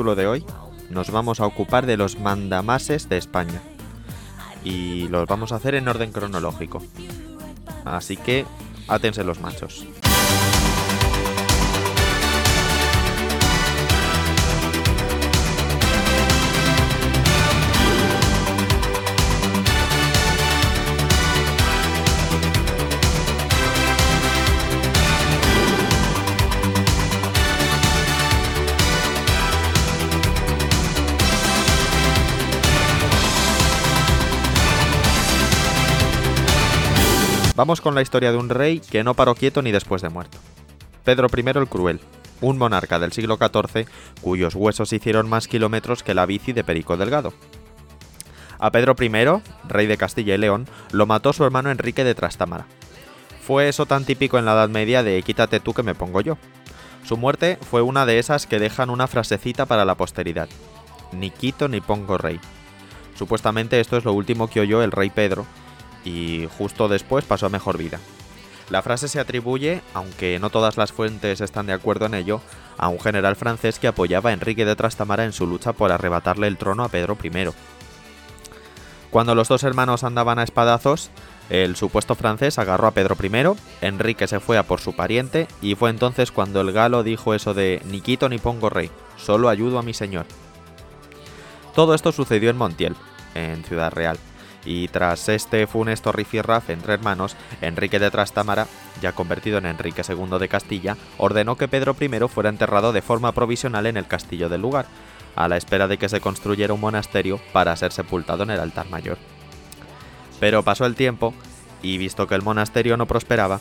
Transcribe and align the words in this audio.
de 0.00 0.26
hoy 0.26 0.46
nos 0.88 1.10
vamos 1.10 1.40
a 1.40 1.46
ocupar 1.46 1.84
de 1.84 1.98
los 1.98 2.18
mandamases 2.18 3.08
de 3.08 3.18
España. 3.18 3.60
Y 4.64 5.08
los 5.08 5.26
vamos 5.26 5.52
a 5.52 5.56
hacer 5.56 5.74
en 5.74 5.88
orden 5.88 6.10
cronológico. 6.10 6.82
Así 7.84 8.16
que 8.16 8.46
átense 8.88 9.24
los 9.24 9.40
machos. 9.40 9.86
Vamos 37.60 37.82
con 37.82 37.94
la 37.94 38.00
historia 38.00 38.32
de 38.32 38.38
un 38.38 38.48
rey 38.48 38.80
que 38.80 39.04
no 39.04 39.12
paró 39.12 39.34
quieto 39.34 39.60
ni 39.60 39.70
después 39.70 40.00
de 40.00 40.08
muerto. 40.08 40.38
Pedro 41.04 41.26
I 41.36 41.44
el 41.58 41.68
Cruel, 41.68 42.00
un 42.40 42.56
monarca 42.56 42.98
del 42.98 43.12
siglo 43.12 43.36
XIV 43.36 43.86
cuyos 44.22 44.54
huesos 44.54 44.94
hicieron 44.94 45.28
más 45.28 45.46
kilómetros 45.46 46.02
que 46.02 46.14
la 46.14 46.24
bici 46.24 46.54
de 46.54 46.64
Perico 46.64 46.96
Delgado. 46.96 47.34
A 48.58 48.70
Pedro 48.70 48.96
I, 48.98 49.42
rey 49.68 49.86
de 49.86 49.98
Castilla 49.98 50.36
y 50.36 50.38
León, 50.38 50.68
lo 50.90 51.04
mató 51.04 51.34
su 51.34 51.44
hermano 51.44 51.70
Enrique 51.70 52.02
de 52.02 52.14
Trastámara. 52.14 52.64
Fue 53.42 53.68
eso 53.68 53.84
tan 53.84 54.06
típico 54.06 54.38
en 54.38 54.46
la 54.46 54.52
Edad 54.54 54.70
Media 54.70 55.02
de 55.02 55.22
quítate 55.22 55.60
tú 55.60 55.74
que 55.74 55.82
me 55.82 55.94
pongo 55.94 56.22
yo. 56.22 56.38
Su 57.04 57.18
muerte 57.18 57.58
fue 57.70 57.82
una 57.82 58.06
de 58.06 58.18
esas 58.18 58.46
que 58.46 58.58
dejan 58.58 58.88
una 58.88 59.06
frasecita 59.06 59.66
para 59.66 59.84
la 59.84 59.96
posteridad. 59.96 60.48
Ni 61.12 61.30
quito 61.30 61.68
ni 61.68 61.82
pongo 61.82 62.16
rey. 62.16 62.40
Supuestamente 63.18 63.80
esto 63.80 63.98
es 63.98 64.06
lo 64.06 64.14
último 64.14 64.48
que 64.48 64.60
oyó 64.60 64.82
el 64.82 64.92
rey 64.92 65.10
Pedro, 65.10 65.44
y 66.04 66.48
justo 66.58 66.88
después 66.88 67.24
pasó 67.24 67.46
a 67.46 67.50
mejor 67.50 67.78
vida. 67.78 68.00
La 68.70 68.82
frase 68.82 69.08
se 69.08 69.18
atribuye, 69.18 69.82
aunque 69.94 70.38
no 70.38 70.48
todas 70.48 70.76
las 70.76 70.92
fuentes 70.92 71.40
están 71.40 71.66
de 71.66 71.72
acuerdo 71.72 72.06
en 72.06 72.14
ello, 72.14 72.40
a 72.78 72.88
un 72.88 73.00
general 73.00 73.34
francés 73.34 73.80
que 73.80 73.88
apoyaba 73.88 74.30
a 74.30 74.32
Enrique 74.32 74.64
de 74.64 74.76
Trastamara 74.76 75.24
en 75.24 75.32
su 75.32 75.46
lucha 75.46 75.72
por 75.72 75.90
arrebatarle 75.90 76.46
el 76.46 76.56
trono 76.56 76.84
a 76.84 76.88
Pedro 76.88 77.18
I. 77.20 77.30
Cuando 79.10 79.34
los 79.34 79.48
dos 79.48 79.64
hermanos 79.64 80.04
andaban 80.04 80.38
a 80.38 80.44
espadazos, 80.44 81.10
el 81.50 81.74
supuesto 81.74 82.14
francés 82.14 82.60
agarró 82.60 82.86
a 82.86 82.92
Pedro 82.92 83.16
I, 83.20 83.58
Enrique 83.84 84.28
se 84.28 84.38
fue 84.38 84.56
a 84.56 84.62
por 84.62 84.80
su 84.80 84.94
pariente 84.94 85.48
y 85.60 85.74
fue 85.74 85.90
entonces 85.90 86.30
cuando 86.30 86.60
el 86.60 86.70
galo 86.70 87.02
dijo 87.02 87.34
eso 87.34 87.54
de 87.54 87.82
ni 87.86 88.00
quito 88.00 88.28
ni 88.28 88.38
pongo 88.38 88.70
rey, 88.70 88.88
solo 89.16 89.48
ayudo 89.48 89.80
a 89.80 89.82
mi 89.82 89.94
señor. 89.94 90.26
Todo 91.74 91.94
esto 91.94 92.12
sucedió 92.12 92.50
en 92.50 92.56
Montiel, 92.56 92.94
en 93.34 93.64
Ciudad 93.64 93.90
Real 93.92 94.18
y 94.64 94.88
tras 94.88 95.28
este 95.28 95.66
funesto 95.66 96.12
rifirraf 96.12 96.70
entre 96.70 96.94
hermanos, 96.94 97.36
Enrique 97.60 97.98
de 97.98 98.10
Trastámara, 98.10 98.66
ya 99.00 99.12
convertido 99.12 99.58
en 99.58 99.66
Enrique 99.66 100.02
II 100.06 100.38
de 100.38 100.48
Castilla, 100.48 100.96
ordenó 101.18 101.56
que 101.56 101.68
Pedro 101.68 101.96
I 101.98 102.08
fuera 102.28 102.50
enterrado 102.50 102.92
de 102.92 103.02
forma 103.02 103.32
provisional 103.32 103.86
en 103.86 103.96
el 103.96 104.06
castillo 104.06 104.48
del 104.48 104.60
lugar, 104.60 104.86
a 105.36 105.48
la 105.48 105.56
espera 105.56 105.88
de 105.88 105.98
que 105.98 106.08
se 106.08 106.20
construyera 106.20 106.74
un 106.74 106.80
monasterio 106.80 107.40
para 107.52 107.76
ser 107.76 107.92
sepultado 107.92 108.42
en 108.42 108.50
el 108.50 108.60
altar 108.60 108.88
mayor. 108.90 109.18
Pero 110.38 110.62
pasó 110.62 110.86
el 110.86 110.94
tiempo, 110.94 111.34
y 111.82 111.98
visto 111.98 112.26
que 112.26 112.34
el 112.34 112.42
monasterio 112.42 112.96
no 112.96 113.06
prosperaba, 113.06 113.60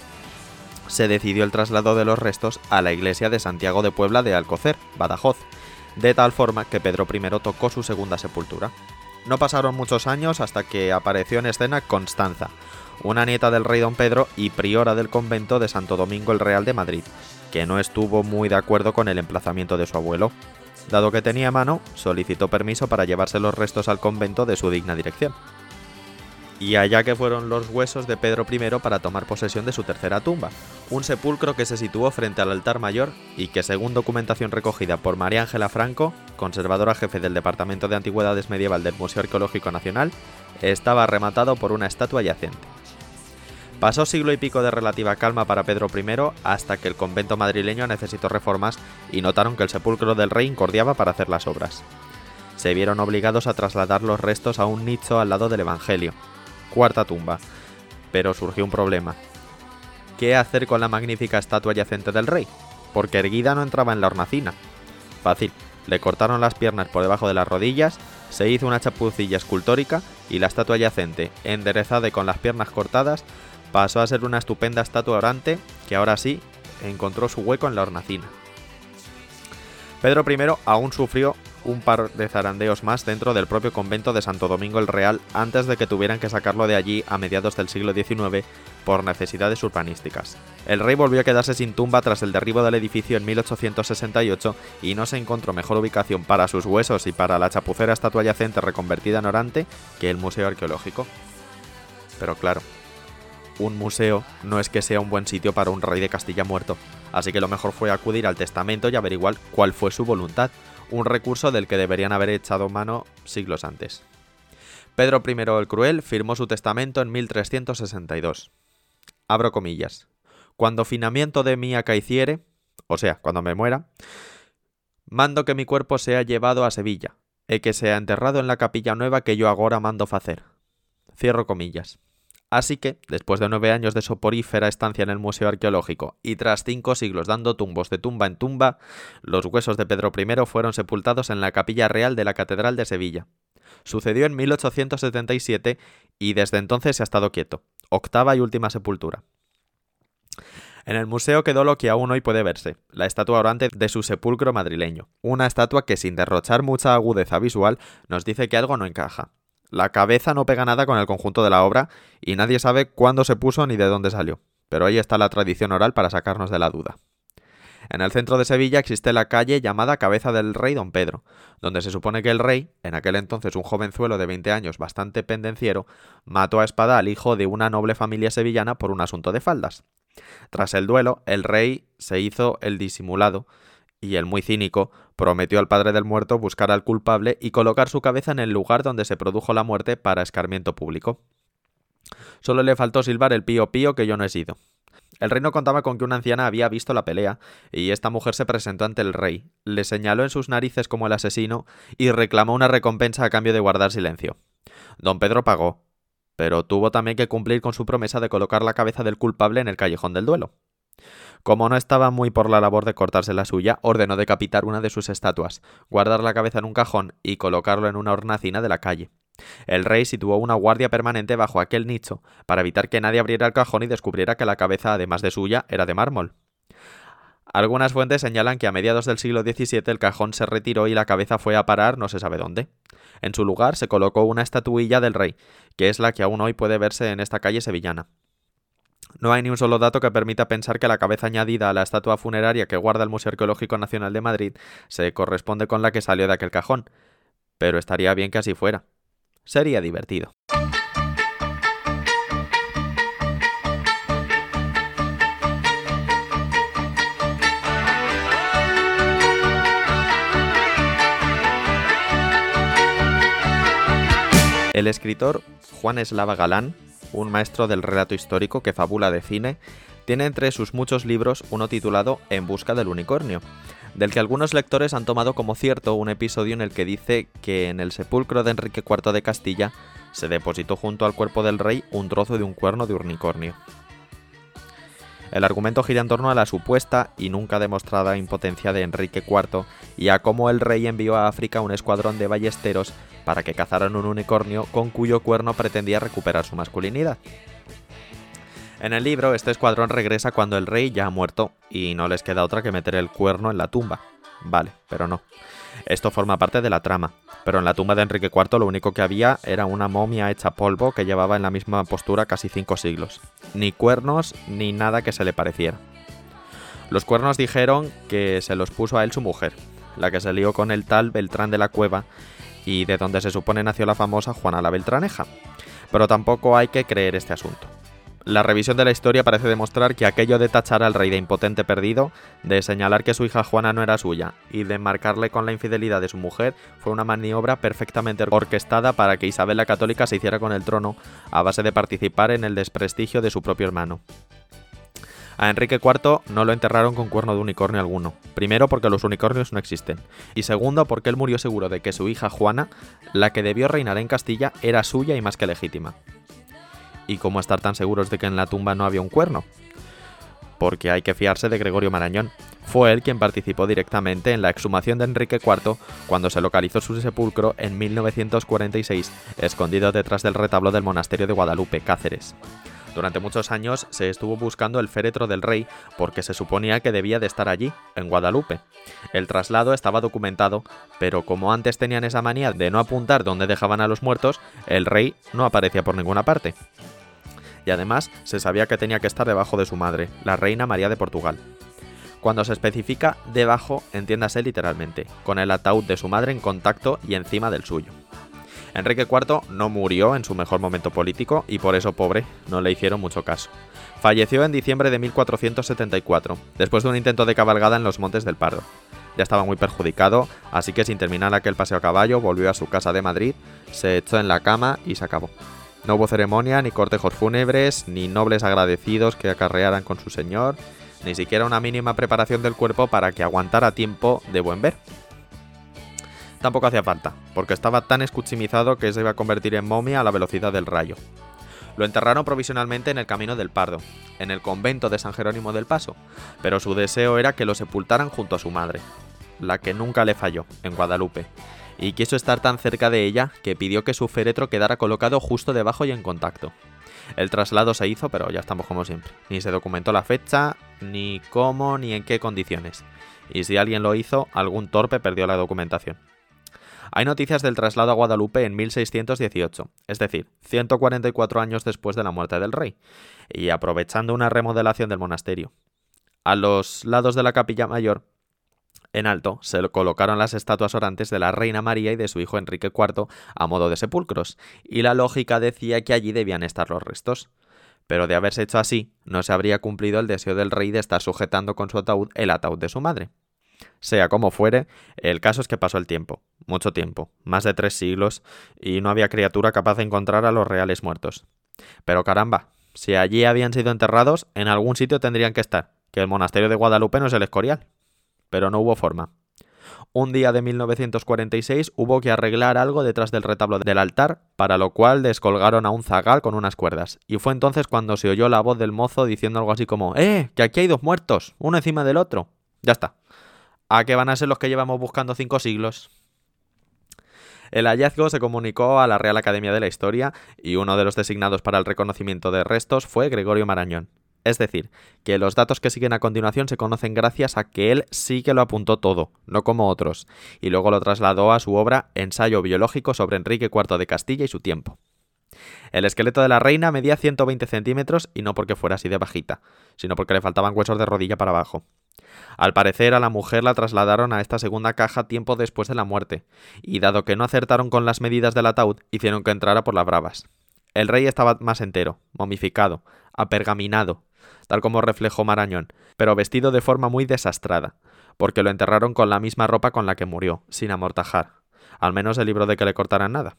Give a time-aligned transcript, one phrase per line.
[0.88, 4.34] se decidió el traslado de los restos a la iglesia de Santiago de Puebla de
[4.34, 5.38] Alcocer, Badajoz,
[5.96, 8.72] de tal forma que Pedro I tocó su segunda sepultura.
[9.29, 12.50] No pasaron muchos años hasta que apareció en escena Constanza,
[13.03, 16.66] una nieta del rey don Pedro y priora del convento de Santo Domingo el Real
[16.66, 17.03] de Madrid,
[17.51, 20.31] que no estuvo muy de acuerdo con el emplazamiento de su abuelo.
[20.90, 24.95] Dado que tenía mano, solicitó permiso para llevarse los restos al convento de su digna
[24.95, 25.35] dirección
[26.59, 30.19] y allá que fueron los huesos de Pedro I para tomar posesión de su tercera
[30.19, 30.50] tumba,
[30.89, 35.17] un sepulcro que se situó frente al altar mayor y que según documentación recogida por
[35.17, 40.11] María Ángela Franco, conservadora jefe del Departamento de Antigüedades Medieval del Museo Arqueológico Nacional,
[40.61, 42.57] estaba rematado por una estatua yacente.
[43.79, 46.03] Pasó siglo y pico de relativa calma para Pedro I
[46.44, 48.78] hasta que el convento madrileño necesitó reformas
[49.11, 51.83] y notaron que el sepulcro del rey incordiaba para hacer las obras.
[52.57, 56.13] Se vieron obligados a trasladar los restos a un nicho al lado del Evangelio,
[56.72, 57.39] cuarta tumba.
[58.11, 59.16] Pero surgió un problema.
[60.19, 62.46] ¿Qué hacer con la magnífica estatua yacente del rey?
[62.94, 64.53] Porque erguida no entraba en la hornacina.
[65.24, 65.53] Fácil,
[65.88, 67.97] le cortaron las piernas por debajo de las rodillas,
[68.29, 73.24] se hizo una chapucilla escultórica y la estatua yacente, enderezada y con las piernas cortadas,
[73.72, 76.41] pasó a ser una estupenda estatua orante que ahora sí
[76.84, 78.25] encontró su hueco en la hornacina.
[80.02, 84.47] Pedro I aún sufrió un par de zarandeos más dentro del propio convento de Santo
[84.47, 87.94] Domingo el Real antes de que tuvieran que sacarlo de allí a mediados del siglo
[87.94, 88.46] XIX
[88.86, 90.38] por necesidades urbanísticas.
[90.66, 94.96] El rey volvió a quedarse sin tumba tras el derribo del edificio en 1868 y
[94.96, 99.20] no se encontró mejor ubicación para sus huesos y para la chapucera estatua yacente reconvertida
[99.20, 99.66] en orante
[100.00, 101.06] que el Museo Arqueológico.
[102.20, 102.62] Pero claro,
[103.59, 106.78] un museo no es que sea un buen sitio para un rey de Castilla muerto,
[107.12, 110.52] así que lo mejor fue acudir al testamento y averiguar cuál fue su voluntad,
[110.92, 114.03] un recurso del que deberían haber echado mano siglos antes.
[114.96, 118.52] Pedro I el Cruel firmó su testamento en 1362.
[119.28, 120.08] Abro comillas.
[120.58, 122.44] Cuando finamiento de mí acaiciere,
[122.88, 123.88] o sea, cuando me muera,
[125.05, 127.16] mando que mi cuerpo sea llevado a Sevilla,
[127.47, 130.44] e que sea enterrado en la capilla nueva que yo agora mando facer.
[131.16, 131.97] Cierro comillas.
[132.49, 136.63] Así que, después de nueve años de soporífera estancia en el Museo Arqueológico y tras
[136.63, 138.79] cinco siglos dando tumbos de tumba en tumba,
[139.22, 142.85] los huesos de Pedro I fueron sepultados en la capilla real de la Catedral de
[142.85, 143.28] Sevilla.
[143.84, 145.78] Sucedió en 1877
[146.17, 147.63] y desde entonces se ha estado quieto.
[147.90, 149.23] Octava y última sepultura.
[150.85, 154.02] En el museo quedó lo que aún hoy puede verse, la estatua orante de su
[154.02, 158.87] sepulcro madrileño, una estatua que sin derrochar mucha agudeza visual nos dice que algo no
[158.87, 159.29] encaja.
[159.69, 161.89] La cabeza no pega nada con el conjunto de la obra
[162.21, 165.71] y nadie sabe cuándo se puso ni de dónde salió, pero ahí está la tradición
[165.71, 166.97] oral para sacarnos de la duda.
[167.89, 171.23] En el centro de Sevilla existe la calle llamada Cabeza del Rey Don Pedro,
[171.59, 175.23] donde se supone que el rey, en aquel entonces un jovenzuelo de 20 años bastante
[175.23, 175.87] pendenciero,
[176.23, 179.85] mató a espada al hijo de una noble familia sevillana por un asunto de faldas.
[180.51, 183.47] Tras el duelo, el rey se hizo el disimulado
[184.01, 188.01] y el muy cínico prometió al padre del muerto buscar al culpable y colocar su
[188.01, 191.22] cabeza en el lugar donde se produjo la muerte para escarmiento público.
[192.41, 194.57] Solo le faltó silbar el pío pío que yo no he sido.
[195.19, 197.40] El reino contaba con que una anciana había visto la pelea,
[197.72, 201.13] y esta mujer se presentó ante el rey, le señaló en sus narices como el
[201.13, 201.66] asesino
[201.97, 204.37] y reclamó una recompensa a cambio de guardar silencio.
[204.97, 205.84] Don Pedro pagó,
[206.37, 209.67] pero tuvo también que cumplir con su promesa de colocar la cabeza del culpable en
[209.67, 210.53] el callejón del duelo.
[211.43, 214.90] Como no estaba muy por la labor de cortarse la suya, ordenó decapitar una de
[214.90, 218.79] sus estatuas, guardar la cabeza en un cajón y colocarlo en una hornacina de la
[218.79, 219.09] calle.
[219.67, 223.53] El rey situó una guardia permanente bajo aquel nicho, para evitar que nadie abriera el
[223.53, 226.34] cajón y descubriera que la cabeza, además de suya, era de mármol.
[227.52, 231.05] Algunas fuentes señalan que a mediados del siglo XVII el cajón se retiró y la
[231.05, 232.67] cabeza fue a parar no se sabe dónde.
[233.22, 235.35] En su lugar se colocó una estatuilla del rey,
[235.75, 238.07] que es la que aún hoy puede verse en esta calle sevillana.
[239.17, 241.82] No hay ni un solo dato que permita pensar que la cabeza añadida a la
[241.82, 244.53] estatua funeraria que guarda el Museo Arqueológico Nacional de Madrid
[244.88, 246.90] se corresponde con la que salió de aquel cajón,
[247.58, 248.84] pero estaría bien que así fuera.
[249.44, 250.32] Sería divertido.
[264.72, 265.41] El escritor
[265.82, 266.74] Juan Eslava Galán
[267.13, 269.58] un maestro del relato histórico que fabula de cine,
[270.06, 273.41] tiene entre sus muchos libros uno titulado En busca del unicornio,
[273.96, 277.70] del que algunos lectores han tomado como cierto un episodio en el que dice que
[277.70, 279.72] en el sepulcro de Enrique IV de Castilla
[280.12, 283.53] se depositó junto al cuerpo del rey un trozo de un cuerno de unicornio.
[285.32, 289.65] El argumento gira en torno a la supuesta y nunca demostrada impotencia de Enrique IV
[289.96, 292.94] y a cómo el rey envió a África un escuadrón de ballesteros
[293.29, 297.20] para que cazaran un unicornio con cuyo cuerno pretendía recuperar su masculinidad.
[298.79, 302.24] En el libro, este escuadrón regresa cuando el rey ya ha muerto y no les
[302.24, 304.00] queda otra que meter el cuerno en la tumba.
[304.41, 305.22] Vale, pero no.
[305.86, 307.12] Esto forma parte de la trama,
[307.46, 310.50] pero en la tumba de Enrique IV lo único que había era una momia hecha
[310.50, 313.22] polvo que llevaba en la misma postura casi cinco siglos.
[313.53, 315.77] Ni cuernos ni nada que se le pareciera.
[316.89, 319.53] Los cuernos dijeron que se los puso a él su mujer,
[319.98, 322.05] la que se lió con el tal Beltrán de la Cueva
[322.69, 325.25] y de donde se supone nació la famosa Juana la Beltraneja.
[325.91, 327.67] Pero tampoco hay que creer este asunto.
[328.25, 331.63] La revisión de la historia parece demostrar que aquello de tachar al rey de impotente
[331.63, 332.12] perdido,
[332.43, 336.00] de señalar que su hija Juana no era suya y de marcarle con la infidelidad
[336.00, 340.38] de su mujer fue una maniobra perfectamente orquestada para que Isabel la Católica se hiciera
[340.38, 340.95] con el trono
[341.31, 344.01] a base de participar en el desprestigio de su propio hermano.
[345.39, 348.13] A Enrique IV no lo enterraron con cuerno de unicornio alguno.
[348.34, 349.98] Primero porque los unicornios no existen.
[350.36, 352.68] Y segundo porque él murió seguro de que su hija Juana,
[353.13, 355.96] la que debió reinar en Castilla, era suya y más que legítima.
[357.08, 359.46] ¿Y cómo estar tan seguros de que en la tumba no había un cuerno?
[360.58, 362.32] Porque hay que fiarse de Gregorio Marañón.
[362.65, 365.77] Fue él quien participó directamente en la exhumación de Enrique IV
[366.08, 371.80] cuando se localizó su sepulcro en 1946, escondido detrás del retablo del monasterio de Guadalupe,
[371.80, 372.36] Cáceres.
[372.96, 377.20] Durante muchos años se estuvo buscando el féretro del rey porque se suponía que debía
[377.20, 378.60] de estar allí, en Guadalupe.
[379.13, 380.63] El traslado estaba documentado,
[381.00, 384.86] pero como antes tenían esa manía de no apuntar dónde dejaban a los muertos, el
[384.86, 386.53] rey no aparecía por ninguna parte.
[387.65, 390.89] Y además se sabía que tenía que estar debajo de su madre, la reina María
[390.89, 391.38] de Portugal.
[392.22, 397.13] Cuando se especifica debajo, entiéndase literalmente, con el ataúd de su madre en contacto y
[397.13, 397.91] encima del suyo.
[398.79, 402.71] Enrique IV no murió en su mejor momento político y por eso, pobre, no le
[402.71, 403.50] hicieron mucho caso.
[404.01, 408.36] Falleció en diciembre de 1474, después de un intento de cabalgada en los Montes del
[408.36, 408.63] Pardo.
[409.17, 412.67] Ya estaba muy perjudicado, así que sin terminar aquel paseo a caballo volvió a su
[412.67, 413.36] casa de Madrid,
[413.71, 415.29] se echó en la cama y se acabó.
[415.86, 420.55] No hubo ceremonia, ni cortejos fúnebres, ni nobles agradecidos que acarrearan con su señor,
[421.03, 424.75] ni siquiera una mínima preparación del cuerpo para que aguantara tiempo de buen ver
[426.41, 430.03] tampoco hacía falta, porque estaba tan escuchimizado que se iba a convertir en momia a
[430.03, 430.96] la velocidad del rayo.
[431.77, 433.77] Lo enterraron provisionalmente en el Camino del Pardo,
[434.19, 435.96] en el convento de San Jerónimo del Paso,
[436.41, 438.81] pero su deseo era que lo sepultaran junto a su madre,
[439.39, 441.25] la que nunca le falló, en Guadalupe,
[441.77, 445.53] y quiso estar tan cerca de ella que pidió que su féretro quedara colocado justo
[445.53, 446.51] debajo y en contacto.
[447.15, 449.12] El traslado se hizo, pero ya estamos como siempre.
[449.29, 452.84] Ni se documentó la fecha, ni cómo, ni en qué condiciones.
[453.31, 455.98] Y si alguien lo hizo, algún torpe perdió la documentación.
[456.91, 462.12] Hay noticias del traslado a Guadalupe en 1618, es decir, 144 años después de la
[462.12, 462.77] muerte del rey,
[463.29, 465.51] y aprovechando una remodelación del monasterio.
[466.24, 468.03] A los lados de la capilla mayor,
[468.91, 472.38] en alto, se colocaron las estatuas orantes de la reina María y de su hijo
[472.38, 476.81] Enrique IV a modo de sepulcros, y la lógica decía que allí debían estar los
[476.81, 477.29] restos.
[477.86, 481.01] Pero de haberse hecho así, no se habría cumplido el deseo del rey de estar
[481.01, 483.10] sujetando con su ataúd el ataúd de su madre.
[483.79, 484.67] Sea como fuere,
[484.98, 488.24] el caso es que pasó el tiempo, mucho tiempo, más de tres siglos,
[488.60, 491.25] y no había criatura capaz de encontrar a los reales muertos.
[491.86, 496.08] Pero caramba, si allí habían sido enterrados, en algún sitio tendrían que estar, que el
[496.08, 497.68] monasterio de Guadalupe no es el Escorial.
[498.29, 499.10] Pero no hubo forma.
[499.91, 504.72] Un día de 1946 hubo que arreglar algo detrás del retablo del altar, para lo
[504.72, 507.00] cual descolgaron a un zagal con unas cuerdas.
[507.08, 510.29] Y fue entonces cuando se oyó la voz del mozo diciendo algo así como ¡Eh!
[510.36, 512.27] Que aquí hay dos muertos, uno encima del otro.
[512.62, 512.96] Ya está.
[513.68, 515.89] ¿A qué van a ser los que llevamos buscando cinco siglos?
[517.51, 520.96] El hallazgo se comunicó a la Real Academia de la Historia y uno de los
[520.96, 523.89] designados para el reconocimiento de restos fue Gregorio Marañón.
[524.24, 524.70] Es decir,
[525.03, 528.34] que los datos que siguen a continuación se conocen gracias a que él sí que
[528.34, 530.08] lo apuntó todo, no como otros,
[530.41, 534.27] y luego lo trasladó a su obra Ensayo biológico sobre Enrique IV de Castilla y
[534.27, 534.77] su tiempo.
[535.72, 539.41] El esqueleto de la reina medía 120 centímetros y no porque fuera así de bajita,
[539.77, 541.63] sino porque le faltaban huesos de rodilla para abajo.
[542.38, 545.84] Al parecer a la mujer la trasladaron a esta segunda caja tiempo después de la
[545.84, 546.25] muerte,
[546.62, 549.86] y dado que no acertaron con las medidas del ataúd, hicieron que entrara por las
[549.86, 550.24] bravas.
[550.74, 554.03] El rey estaba más entero, momificado, apergaminado,
[554.48, 557.75] tal como reflejó Marañón, pero vestido de forma muy desastrada,
[558.18, 561.34] porque lo enterraron con la misma ropa con la que murió, sin amortajar.
[561.79, 563.38] Al menos el libro de que le cortaran nada.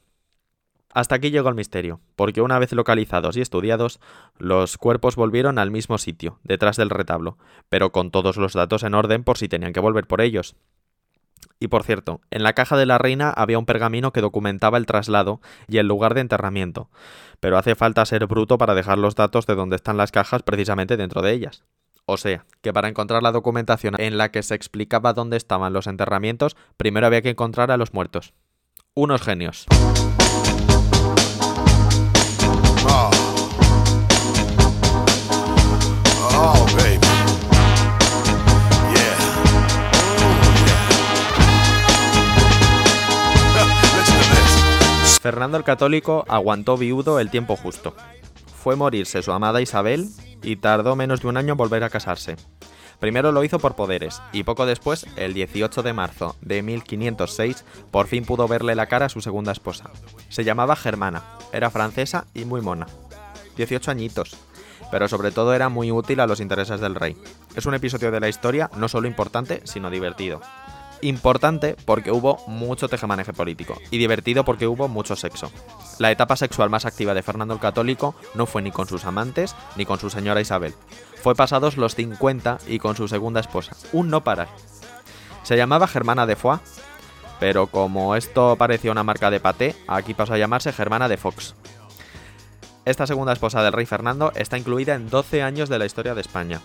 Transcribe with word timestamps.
Hasta 0.92 1.14
aquí 1.14 1.30
llegó 1.30 1.48
el 1.48 1.54
misterio, 1.54 2.00
porque 2.16 2.42
una 2.42 2.58
vez 2.58 2.72
localizados 2.72 3.36
y 3.36 3.40
estudiados, 3.40 4.00
los 4.38 4.76
cuerpos 4.76 5.14
volvieron 5.14 5.58
al 5.58 5.70
mismo 5.70 5.98
sitio, 5.98 6.40
detrás 6.42 6.76
del 6.76 6.90
retablo, 6.90 7.38
pero 7.68 7.92
con 7.92 8.10
todos 8.10 8.36
los 8.36 8.54
datos 8.54 8.82
en 8.82 8.94
orden 8.94 9.22
por 9.22 9.38
si 9.38 9.48
tenían 9.48 9.72
que 9.72 9.80
volver 9.80 10.06
por 10.06 10.20
ellos. 10.20 10.56
Y 11.60 11.68
por 11.68 11.84
cierto, 11.84 12.20
en 12.30 12.42
la 12.42 12.54
caja 12.54 12.76
de 12.76 12.86
la 12.86 12.98
reina 12.98 13.30
había 13.30 13.58
un 13.58 13.66
pergamino 13.66 14.12
que 14.12 14.20
documentaba 14.20 14.78
el 14.78 14.86
traslado 14.86 15.40
y 15.68 15.78
el 15.78 15.86
lugar 15.86 16.14
de 16.14 16.22
enterramiento, 16.22 16.88
pero 17.38 17.56
hace 17.56 17.76
falta 17.76 18.04
ser 18.04 18.26
bruto 18.26 18.58
para 18.58 18.74
dejar 18.74 18.98
los 18.98 19.14
datos 19.14 19.46
de 19.46 19.54
dónde 19.54 19.76
están 19.76 19.96
las 19.96 20.10
cajas 20.10 20.42
precisamente 20.42 20.96
dentro 20.96 21.22
de 21.22 21.32
ellas. 21.32 21.62
O 22.06 22.16
sea, 22.16 22.46
que 22.62 22.72
para 22.72 22.88
encontrar 22.88 23.22
la 23.22 23.30
documentación 23.30 23.94
en 24.00 24.18
la 24.18 24.32
que 24.32 24.42
se 24.42 24.56
explicaba 24.56 25.12
dónde 25.12 25.36
estaban 25.36 25.72
los 25.72 25.86
enterramientos, 25.86 26.56
primero 26.76 27.06
había 27.06 27.22
que 27.22 27.30
encontrar 27.30 27.70
a 27.70 27.76
los 27.76 27.94
muertos. 27.94 28.32
Unos 28.94 29.22
genios. 29.22 29.66
Fernando 45.20 45.58
el 45.58 45.64
Católico 45.64 46.24
aguantó 46.28 46.78
viudo 46.78 47.20
el 47.20 47.28
tiempo 47.30 47.54
justo. 47.54 47.94
Fue 48.56 48.74
morirse 48.74 49.22
su 49.22 49.32
amada 49.32 49.60
Isabel 49.60 50.08
y 50.42 50.56
tardó 50.56 50.96
menos 50.96 51.20
de 51.20 51.28
un 51.28 51.36
año 51.36 51.52
en 51.52 51.58
volver 51.58 51.84
a 51.84 51.90
casarse. 51.90 52.36
Primero 53.00 53.30
lo 53.30 53.44
hizo 53.44 53.58
por 53.58 53.76
poderes, 53.76 54.22
y 54.32 54.44
poco 54.44 54.64
después, 54.64 55.06
el 55.16 55.34
18 55.34 55.82
de 55.82 55.92
marzo 55.92 56.36
de 56.40 56.62
1506, 56.62 57.64
por 57.90 58.06
fin 58.06 58.24
pudo 58.24 58.48
verle 58.48 58.74
la 58.74 58.86
cara 58.86 59.06
a 59.06 59.08
su 59.10 59.20
segunda 59.20 59.52
esposa. 59.52 59.90
Se 60.30 60.42
llamaba 60.42 60.74
Germana, 60.74 61.22
era 61.52 61.70
francesa 61.70 62.26
y 62.32 62.46
muy 62.46 62.62
mona. 62.62 62.86
18 63.56 63.90
añitos, 63.90 64.38
pero 64.90 65.06
sobre 65.06 65.32
todo 65.32 65.52
era 65.52 65.68
muy 65.68 65.92
útil 65.92 66.20
a 66.20 66.26
los 66.26 66.40
intereses 66.40 66.80
del 66.80 66.94
rey. 66.94 67.14
Es 67.54 67.66
un 67.66 67.74
episodio 67.74 68.10
de 68.10 68.20
la 68.20 68.28
historia 68.30 68.70
no 68.76 68.88
solo 68.88 69.06
importante, 69.06 69.60
sino 69.64 69.90
divertido. 69.90 70.40
Importante 71.02 71.76
porque 71.86 72.12
hubo 72.12 72.38
mucho 72.46 72.88
tejemaneje 72.88 73.32
político 73.32 73.78
y 73.90 73.96
divertido 73.96 74.44
porque 74.44 74.66
hubo 74.66 74.86
mucho 74.86 75.16
sexo. 75.16 75.50
La 75.98 76.10
etapa 76.10 76.36
sexual 76.36 76.68
más 76.68 76.84
activa 76.84 77.14
de 77.14 77.22
Fernando 77.22 77.54
el 77.54 77.60
Católico 77.60 78.14
no 78.34 78.44
fue 78.44 78.60
ni 78.60 78.70
con 78.70 78.86
sus 78.86 79.06
amantes 79.06 79.56
ni 79.76 79.86
con 79.86 79.98
su 79.98 80.10
señora 80.10 80.42
Isabel. 80.42 80.74
Fue 81.22 81.34
pasados 81.34 81.78
los 81.78 81.94
50 81.94 82.58
y 82.66 82.78
con 82.78 82.96
su 82.96 83.08
segunda 83.08 83.40
esposa, 83.40 83.74
un 83.92 84.10
no 84.10 84.24
parar. 84.24 84.48
Se 85.42 85.56
llamaba 85.56 85.88
Germana 85.88 86.26
de 86.26 86.36
Foix, 86.36 86.60
pero 87.38 87.68
como 87.68 88.14
esto 88.14 88.56
parecía 88.56 88.92
una 88.92 89.02
marca 89.02 89.30
de 89.30 89.40
paté, 89.40 89.74
aquí 89.88 90.12
pasó 90.12 90.34
a 90.34 90.38
llamarse 90.38 90.72
Germana 90.72 91.08
de 91.08 91.16
Fox. 91.16 91.54
Esta 92.84 93.06
segunda 93.06 93.32
esposa 93.32 93.62
del 93.62 93.72
rey 93.72 93.86
Fernando 93.86 94.32
está 94.34 94.58
incluida 94.58 94.94
en 94.94 95.08
12 95.08 95.42
años 95.42 95.68
de 95.68 95.78
la 95.78 95.86
historia 95.86 96.14
de 96.14 96.20
España, 96.20 96.60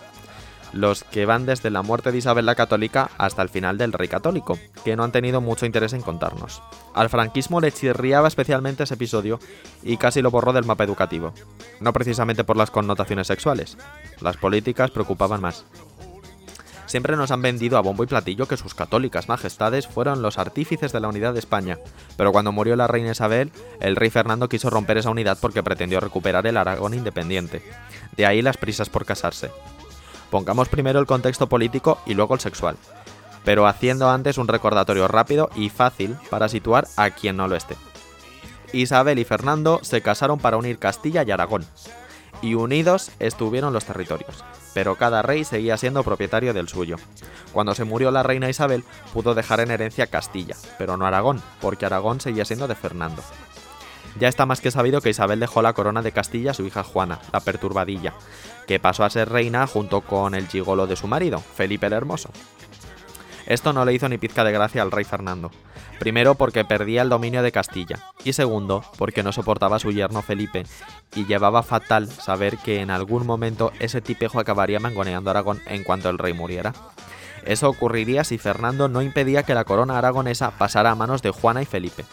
los 0.72 1.04
que 1.04 1.26
van 1.26 1.46
desde 1.46 1.70
la 1.70 1.82
muerte 1.82 2.12
de 2.12 2.18
Isabel 2.18 2.46
la 2.46 2.54
Católica 2.54 3.10
hasta 3.18 3.42
el 3.42 3.48
final 3.48 3.78
del 3.78 3.92
rey 3.92 4.08
católico, 4.08 4.58
que 4.84 4.96
no 4.96 5.04
han 5.04 5.12
tenido 5.12 5.40
mucho 5.40 5.66
interés 5.66 5.92
en 5.92 6.02
contarnos. 6.02 6.62
Al 6.94 7.10
franquismo 7.10 7.60
le 7.60 7.72
chirriaba 7.72 8.28
especialmente 8.28 8.84
ese 8.84 8.94
episodio 8.94 9.38
y 9.82 9.96
casi 9.96 10.22
lo 10.22 10.30
borró 10.30 10.52
del 10.52 10.64
mapa 10.64 10.84
educativo, 10.84 11.32
no 11.80 11.92
precisamente 11.92 12.44
por 12.44 12.56
las 12.56 12.70
connotaciones 12.70 13.26
sexuales, 13.26 13.76
las 14.20 14.36
políticas 14.36 14.90
preocupaban 14.90 15.40
más. 15.40 15.64
Siempre 16.86 17.16
nos 17.16 17.32
han 17.32 17.42
vendido 17.42 17.76
a 17.76 17.80
bombo 17.80 18.04
y 18.04 18.06
platillo 18.06 18.46
que 18.46 18.56
sus 18.56 18.74
católicas 18.74 19.28
majestades 19.28 19.88
fueron 19.88 20.22
los 20.22 20.38
artífices 20.38 20.92
de 20.92 21.00
la 21.00 21.08
unidad 21.08 21.32
de 21.32 21.40
España, 21.40 21.78
pero 22.16 22.30
cuando 22.30 22.52
murió 22.52 22.76
la 22.76 22.86
reina 22.86 23.10
Isabel, 23.10 23.50
el 23.80 23.96
rey 23.96 24.08
Fernando 24.08 24.48
quiso 24.48 24.70
romper 24.70 24.98
esa 24.98 25.10
unidad 25.10 25.36
porque 25.40 25.64
pretendió 25.64 25.98
recuperar 25.98 26.46
el 26.46 26.56
Aragón 26.56 26.94
independiente. 26.94 27.60
De 28.16 28.24
ahí 28.24 28.40
las 28.40 28.56
prisas 28.56 28.88
por 28.88 29.04
casarse. 29.04 29.50
Pongamos 30.30 30.68
primero 30.68 30.98
el 30.98 31.06
contexto 31.06 31.48
político 31.48 31.98
y 32.06 32.14
luego 32.14 32.34
el 32.34 32.40
sexual, 32.40 32.76
pero 33.44 33.66
haciendo 33.66 34.10
antes 34.10 34.38
un 34.38 34.48
recordatorio 34.48 35.08
rápido 35.08 35.50
y 35.54 35.70
fácil 35.70 36.16
para 36.30 36.48
situar 36.48 36.88
a 36.96 37.10
quien 37.10 37.36
no 37.36 37.48
lo 37.48 37.56
esté. 37.56 37.76
Isabel 38.72 39.18
y 39.18 39.24
Fernando 39.24 39.80
se 39.82 40.02
casaron 40.02 40.38
para 40.38 40.56
unir 40.56 40.78
Castilla 40.78 41.22
y 41.22 41.30
Aragón, 41.30 41.64
y 42.42 42.54
unidos 42.54 43.10
estuvieron 43.18 43.72
los 43.72 43.84
territorios, 43.84 44.44
pero 44.74 44.96
cada 44.96 45.22
rey 45.22 45.44
seguía 45.44 45.76
siendo 45.76 46.02
propietario 46.02 46.52
del 46.52 46.68
suyo. 46.68 46.96
Cuando 47.52 47.74
se 47.74 47.84
murió 47.84 48.10
la 48.10 48.22
reina 48.22 48.50
Isabel, 48.50 48.84
pudo 49.14 49.34
dejar 49.34 49.60
en 49.60 49.70
herencia 49.70 50.08
Castilla, 50.08 50.56
pero 50.78 50.96
no 50.96 51.06
Aragón, 51.06 51.40
porque 51.60 51.86
Aragón 51.86 52.20
seguía 52.20 52.44
siendo 52.44 52.68
de 52.68 52.74
Fernando. 52.74 53.22
Ya 54.18 54.28
está 54.28 54.46
más 54.46 54.60
que 54.60 54.70
sabido 54.70 55.00
que 55.00 55.10
Isabel 55.10 55.40
dejó 55.40 55.62
la 55.62 55.74
corona 55.74 56.02
de 56.02 56.12
Castilla 56.12 56.50
a 56.50 56.54
su 56.54 56.66
hija 56.66 56.82
Juana, 56.82 57.20
la 57.32 57.40
perturbadilla, 57.40 58.14
que 58.66 58.80
pasó 58.80 59.04
a 59.04 59.10
ser 59.10 59.28
reina 59.28 59.66
junto 59.66 60.00
con 60.00 60.34
el 60.34 60.48
gigolo 60.48 60.86
de 60.86 60.96
su 60.96 61.06
marido, 61.06 61.38
Felipe 61.38 61.86
el 61.86 61.92
Hermoso. 61.92 62.30
Esto 63.46 63.72
no 63.72 63.84
le 63.84 63.94
hizo 63.94 64.08
ni 64.08 64.18
pizca 64.18 64.42
de 64.44 64.52
gracia 64.52 64.82
al 64.82 64.90
rey 64.90 65.04
Fernando. 65.04 65.50
Primero 65.98 66.34
porque 66.34 66.64
perdía 66.64 67.02
el 67.02 67.08
dominio 67.08 67.42
de 67.42 67.52
Castilla 67.52 68.00
y 68.24 68.34
segundo 68.34 68.84
porque 68.98 69.22
no 69.22 69.32
soportaba 69.32 69.76
a 69.76 69.78
su 69.78 69.92
yerno 69.92 70.20
Felipe 70.20 70.64
y 71.14 71.24
llevaba 71.24 71.62
fatal 71.62 72.08
saber 72.08 72.58
que 72.58 72.80
en 72.80 72.90
algún 72.90 73.24
momento 73.24 73.72
ese 73.78 74.02
tipejo 74.02 74.38
acabaría 74.38 74.80
mangoneando 74.80 75.30
Aragón 75.30 75.62
en 75.66 75.84
cuanto 75.84 76.10
el 76.10 76.18
rey 76.18 76.34
muriera. 76.34 76.74
Eso 77.44 77.68
ocurriría 77.68 78.24
si 78.24 78.36
Fernando 78.36 78.88
no 78.88 79.00
impedía 79.00 79.44
que 79.44 79.54
la 79.54 79.64
corona 79.64 79.96
aragonesa 79.96 80.50
pasara 80.50 80.90
a 80.90 80.96
manos 80.96 81.22
de 81.22 81.30
Juana 81.30 81.62
y 81.62 81.66
Felipe. 81.66 82.04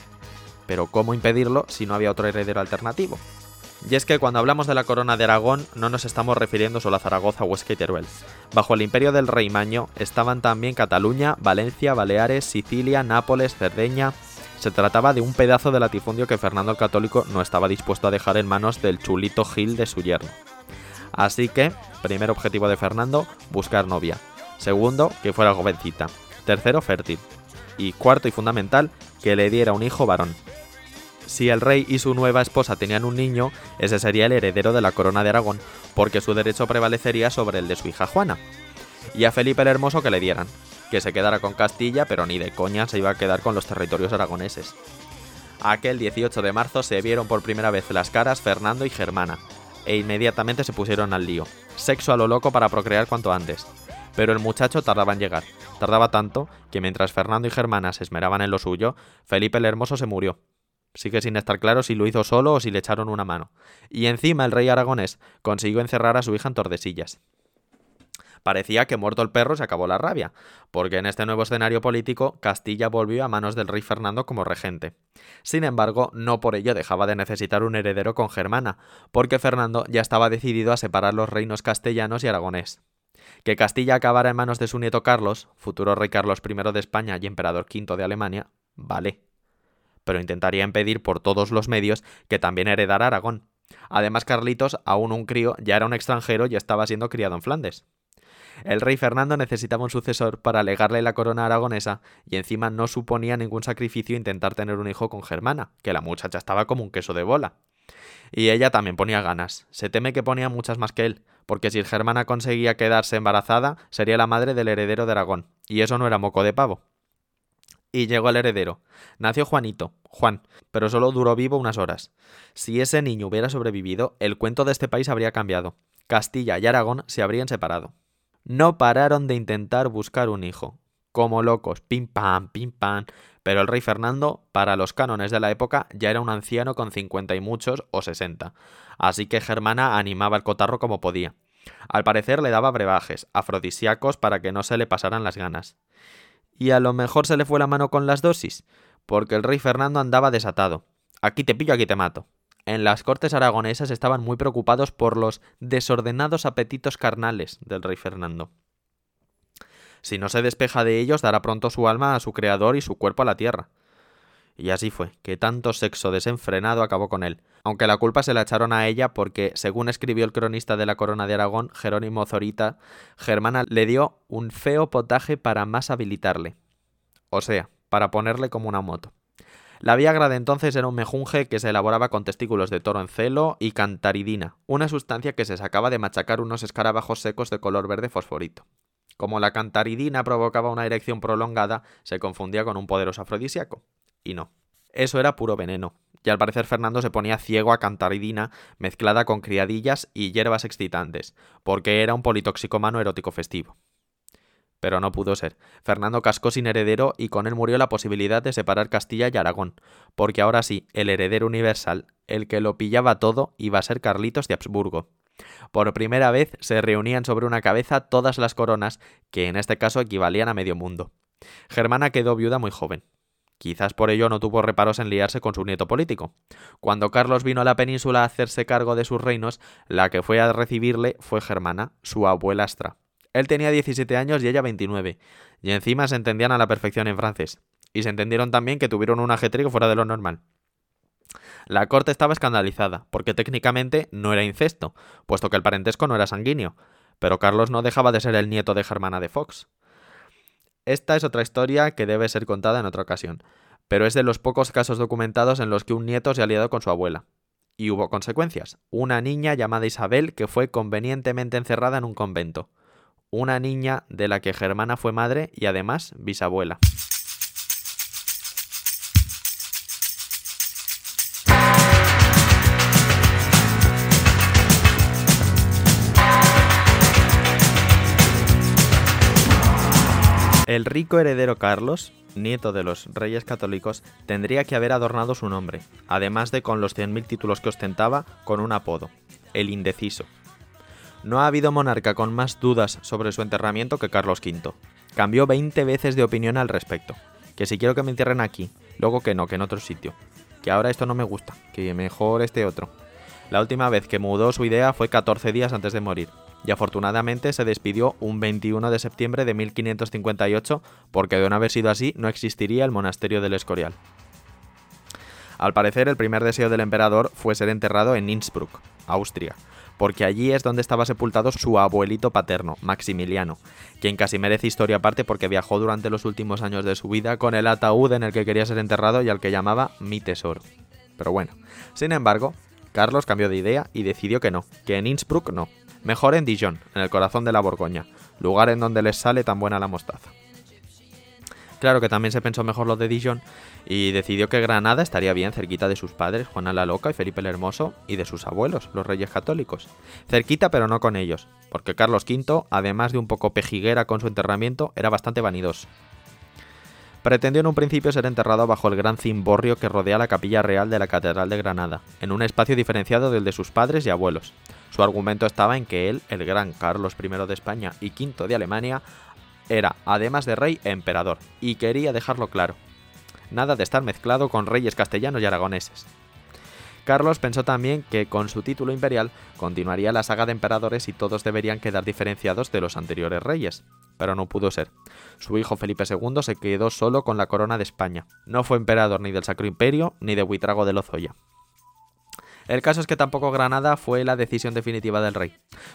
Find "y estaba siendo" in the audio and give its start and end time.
96.47-97.09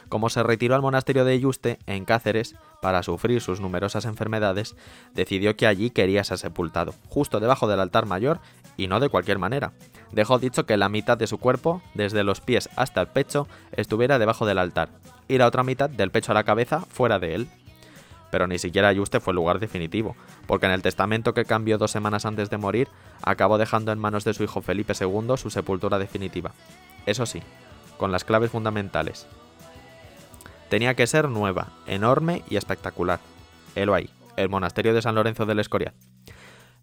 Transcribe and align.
Como 0.09 0.28
se 0.28 0.42
retiró 0.42 0.74
al 0.74 0.83
monasterio 0.83 1.24
de 1.24 1.40
Yuste, 1.40 1.78
en 1.87 2.04
Cáceres, 2.04 2.57
para 2.83 3.02
sufrir 3.02 3.40
sus 3.40 3.61
numerosas 3.61 4.04
enfermedades, 4.04 4.76
decidió 5.14 5.57
que 5.57 5.66
allí 5.66 5.90
quería 5.90 6.24
ser 6.24 6.38
sepultado, 6.38 6.94
justo 7.09 7.40
debajo 7.40 7.68
del 7.68 7.81
altar 7.81 8.07
mayor, 8.07 8.40
y 8.76 8.87
no 8.87 9.00
de 9.00 9.09
cualquier 9.09 9.38
manera. 9.38 9.72
Dejó 10.12 10.38
dicho 10.38 10.66
que 10.66 10.76
la 10.76 10.88
mitad 10.88 11.16
de 11.16 11.26
su 11.26 11.38
cuerpo, 11.38 11.83
desde 11.94 12.24
los 12.24 12.40
pies 12.40 12.68
hasta 12.76 13.00
el 13.00 13.09
pecho, 13.09 13.48
estuviera 13.72 14.18
debajo 14.18 14.46
del 14.46 14.59
altar, 14.59 14.90
y 15.26 15.38
la 15.38 15.46
otra 15.46 15.62
mitad, 15.62 15.90
del 15.90 16.11
pecho 16.11 16.33
a 16.33 16.35
la 16.35 16.44
cabeza, 16.44 16.81
fuera 16.81 17.18
de 17.18 17.35
él 17.35 17.48
pero 18.30 18.46
ni 18.46 18.58
siquiera 18.58 18.92
Yuste 18.92 19.20
fue 19.20 19.32
el 19.32 19.36
lugar 19.36 19.58
definitivo, 19.58 20.16
porque 20.46 20.66
en 20.66 20.72
el 20.72 20.82
testamento 20.82 21.34
que 21.34 21.44
cambió 21.44 21.78
dos 21.78 21.90
semanas 21.90 22.26
antes 22.26 22.50
de 22.50 22.58
morir, 22.58 22.88
acabó 23.22 23.58
dejando 23.58 23.92
en 23.92 23.98
manos 23.98 24.24
de 24.24 24.34
su 24.34 24.44
hijo 24.44 24.62
Felipe 24.62 24.94
II 24.98 25.36
su 25.36 25.50
sepultura 25.50 25.98
definitiva. 25.98 26.52
Eso 27.06 27.26
sí, 27.26 27.42
con 27.96 28.12
las 28.12 28.24
claves 28.24 28.50
fundamentales. 28.50 29.26
Tenía 30.68 30.94
que 30.94 31.06
ser 31.06 31.28
nueva, 31.28 31.68
enorme 31.86 32.42
y 32.50 32.56
espectacular. 32.56 33.20
Helo 33.74 33.94
ahí, 33.94 34.10
el 34.36 34.48
monasterio 34.48 34.92
de 34.92 35.02
San 35.02 35.14
Lorenzo 35.14 35.46
del 35.46 35.60
Escorial. 35.60 35.94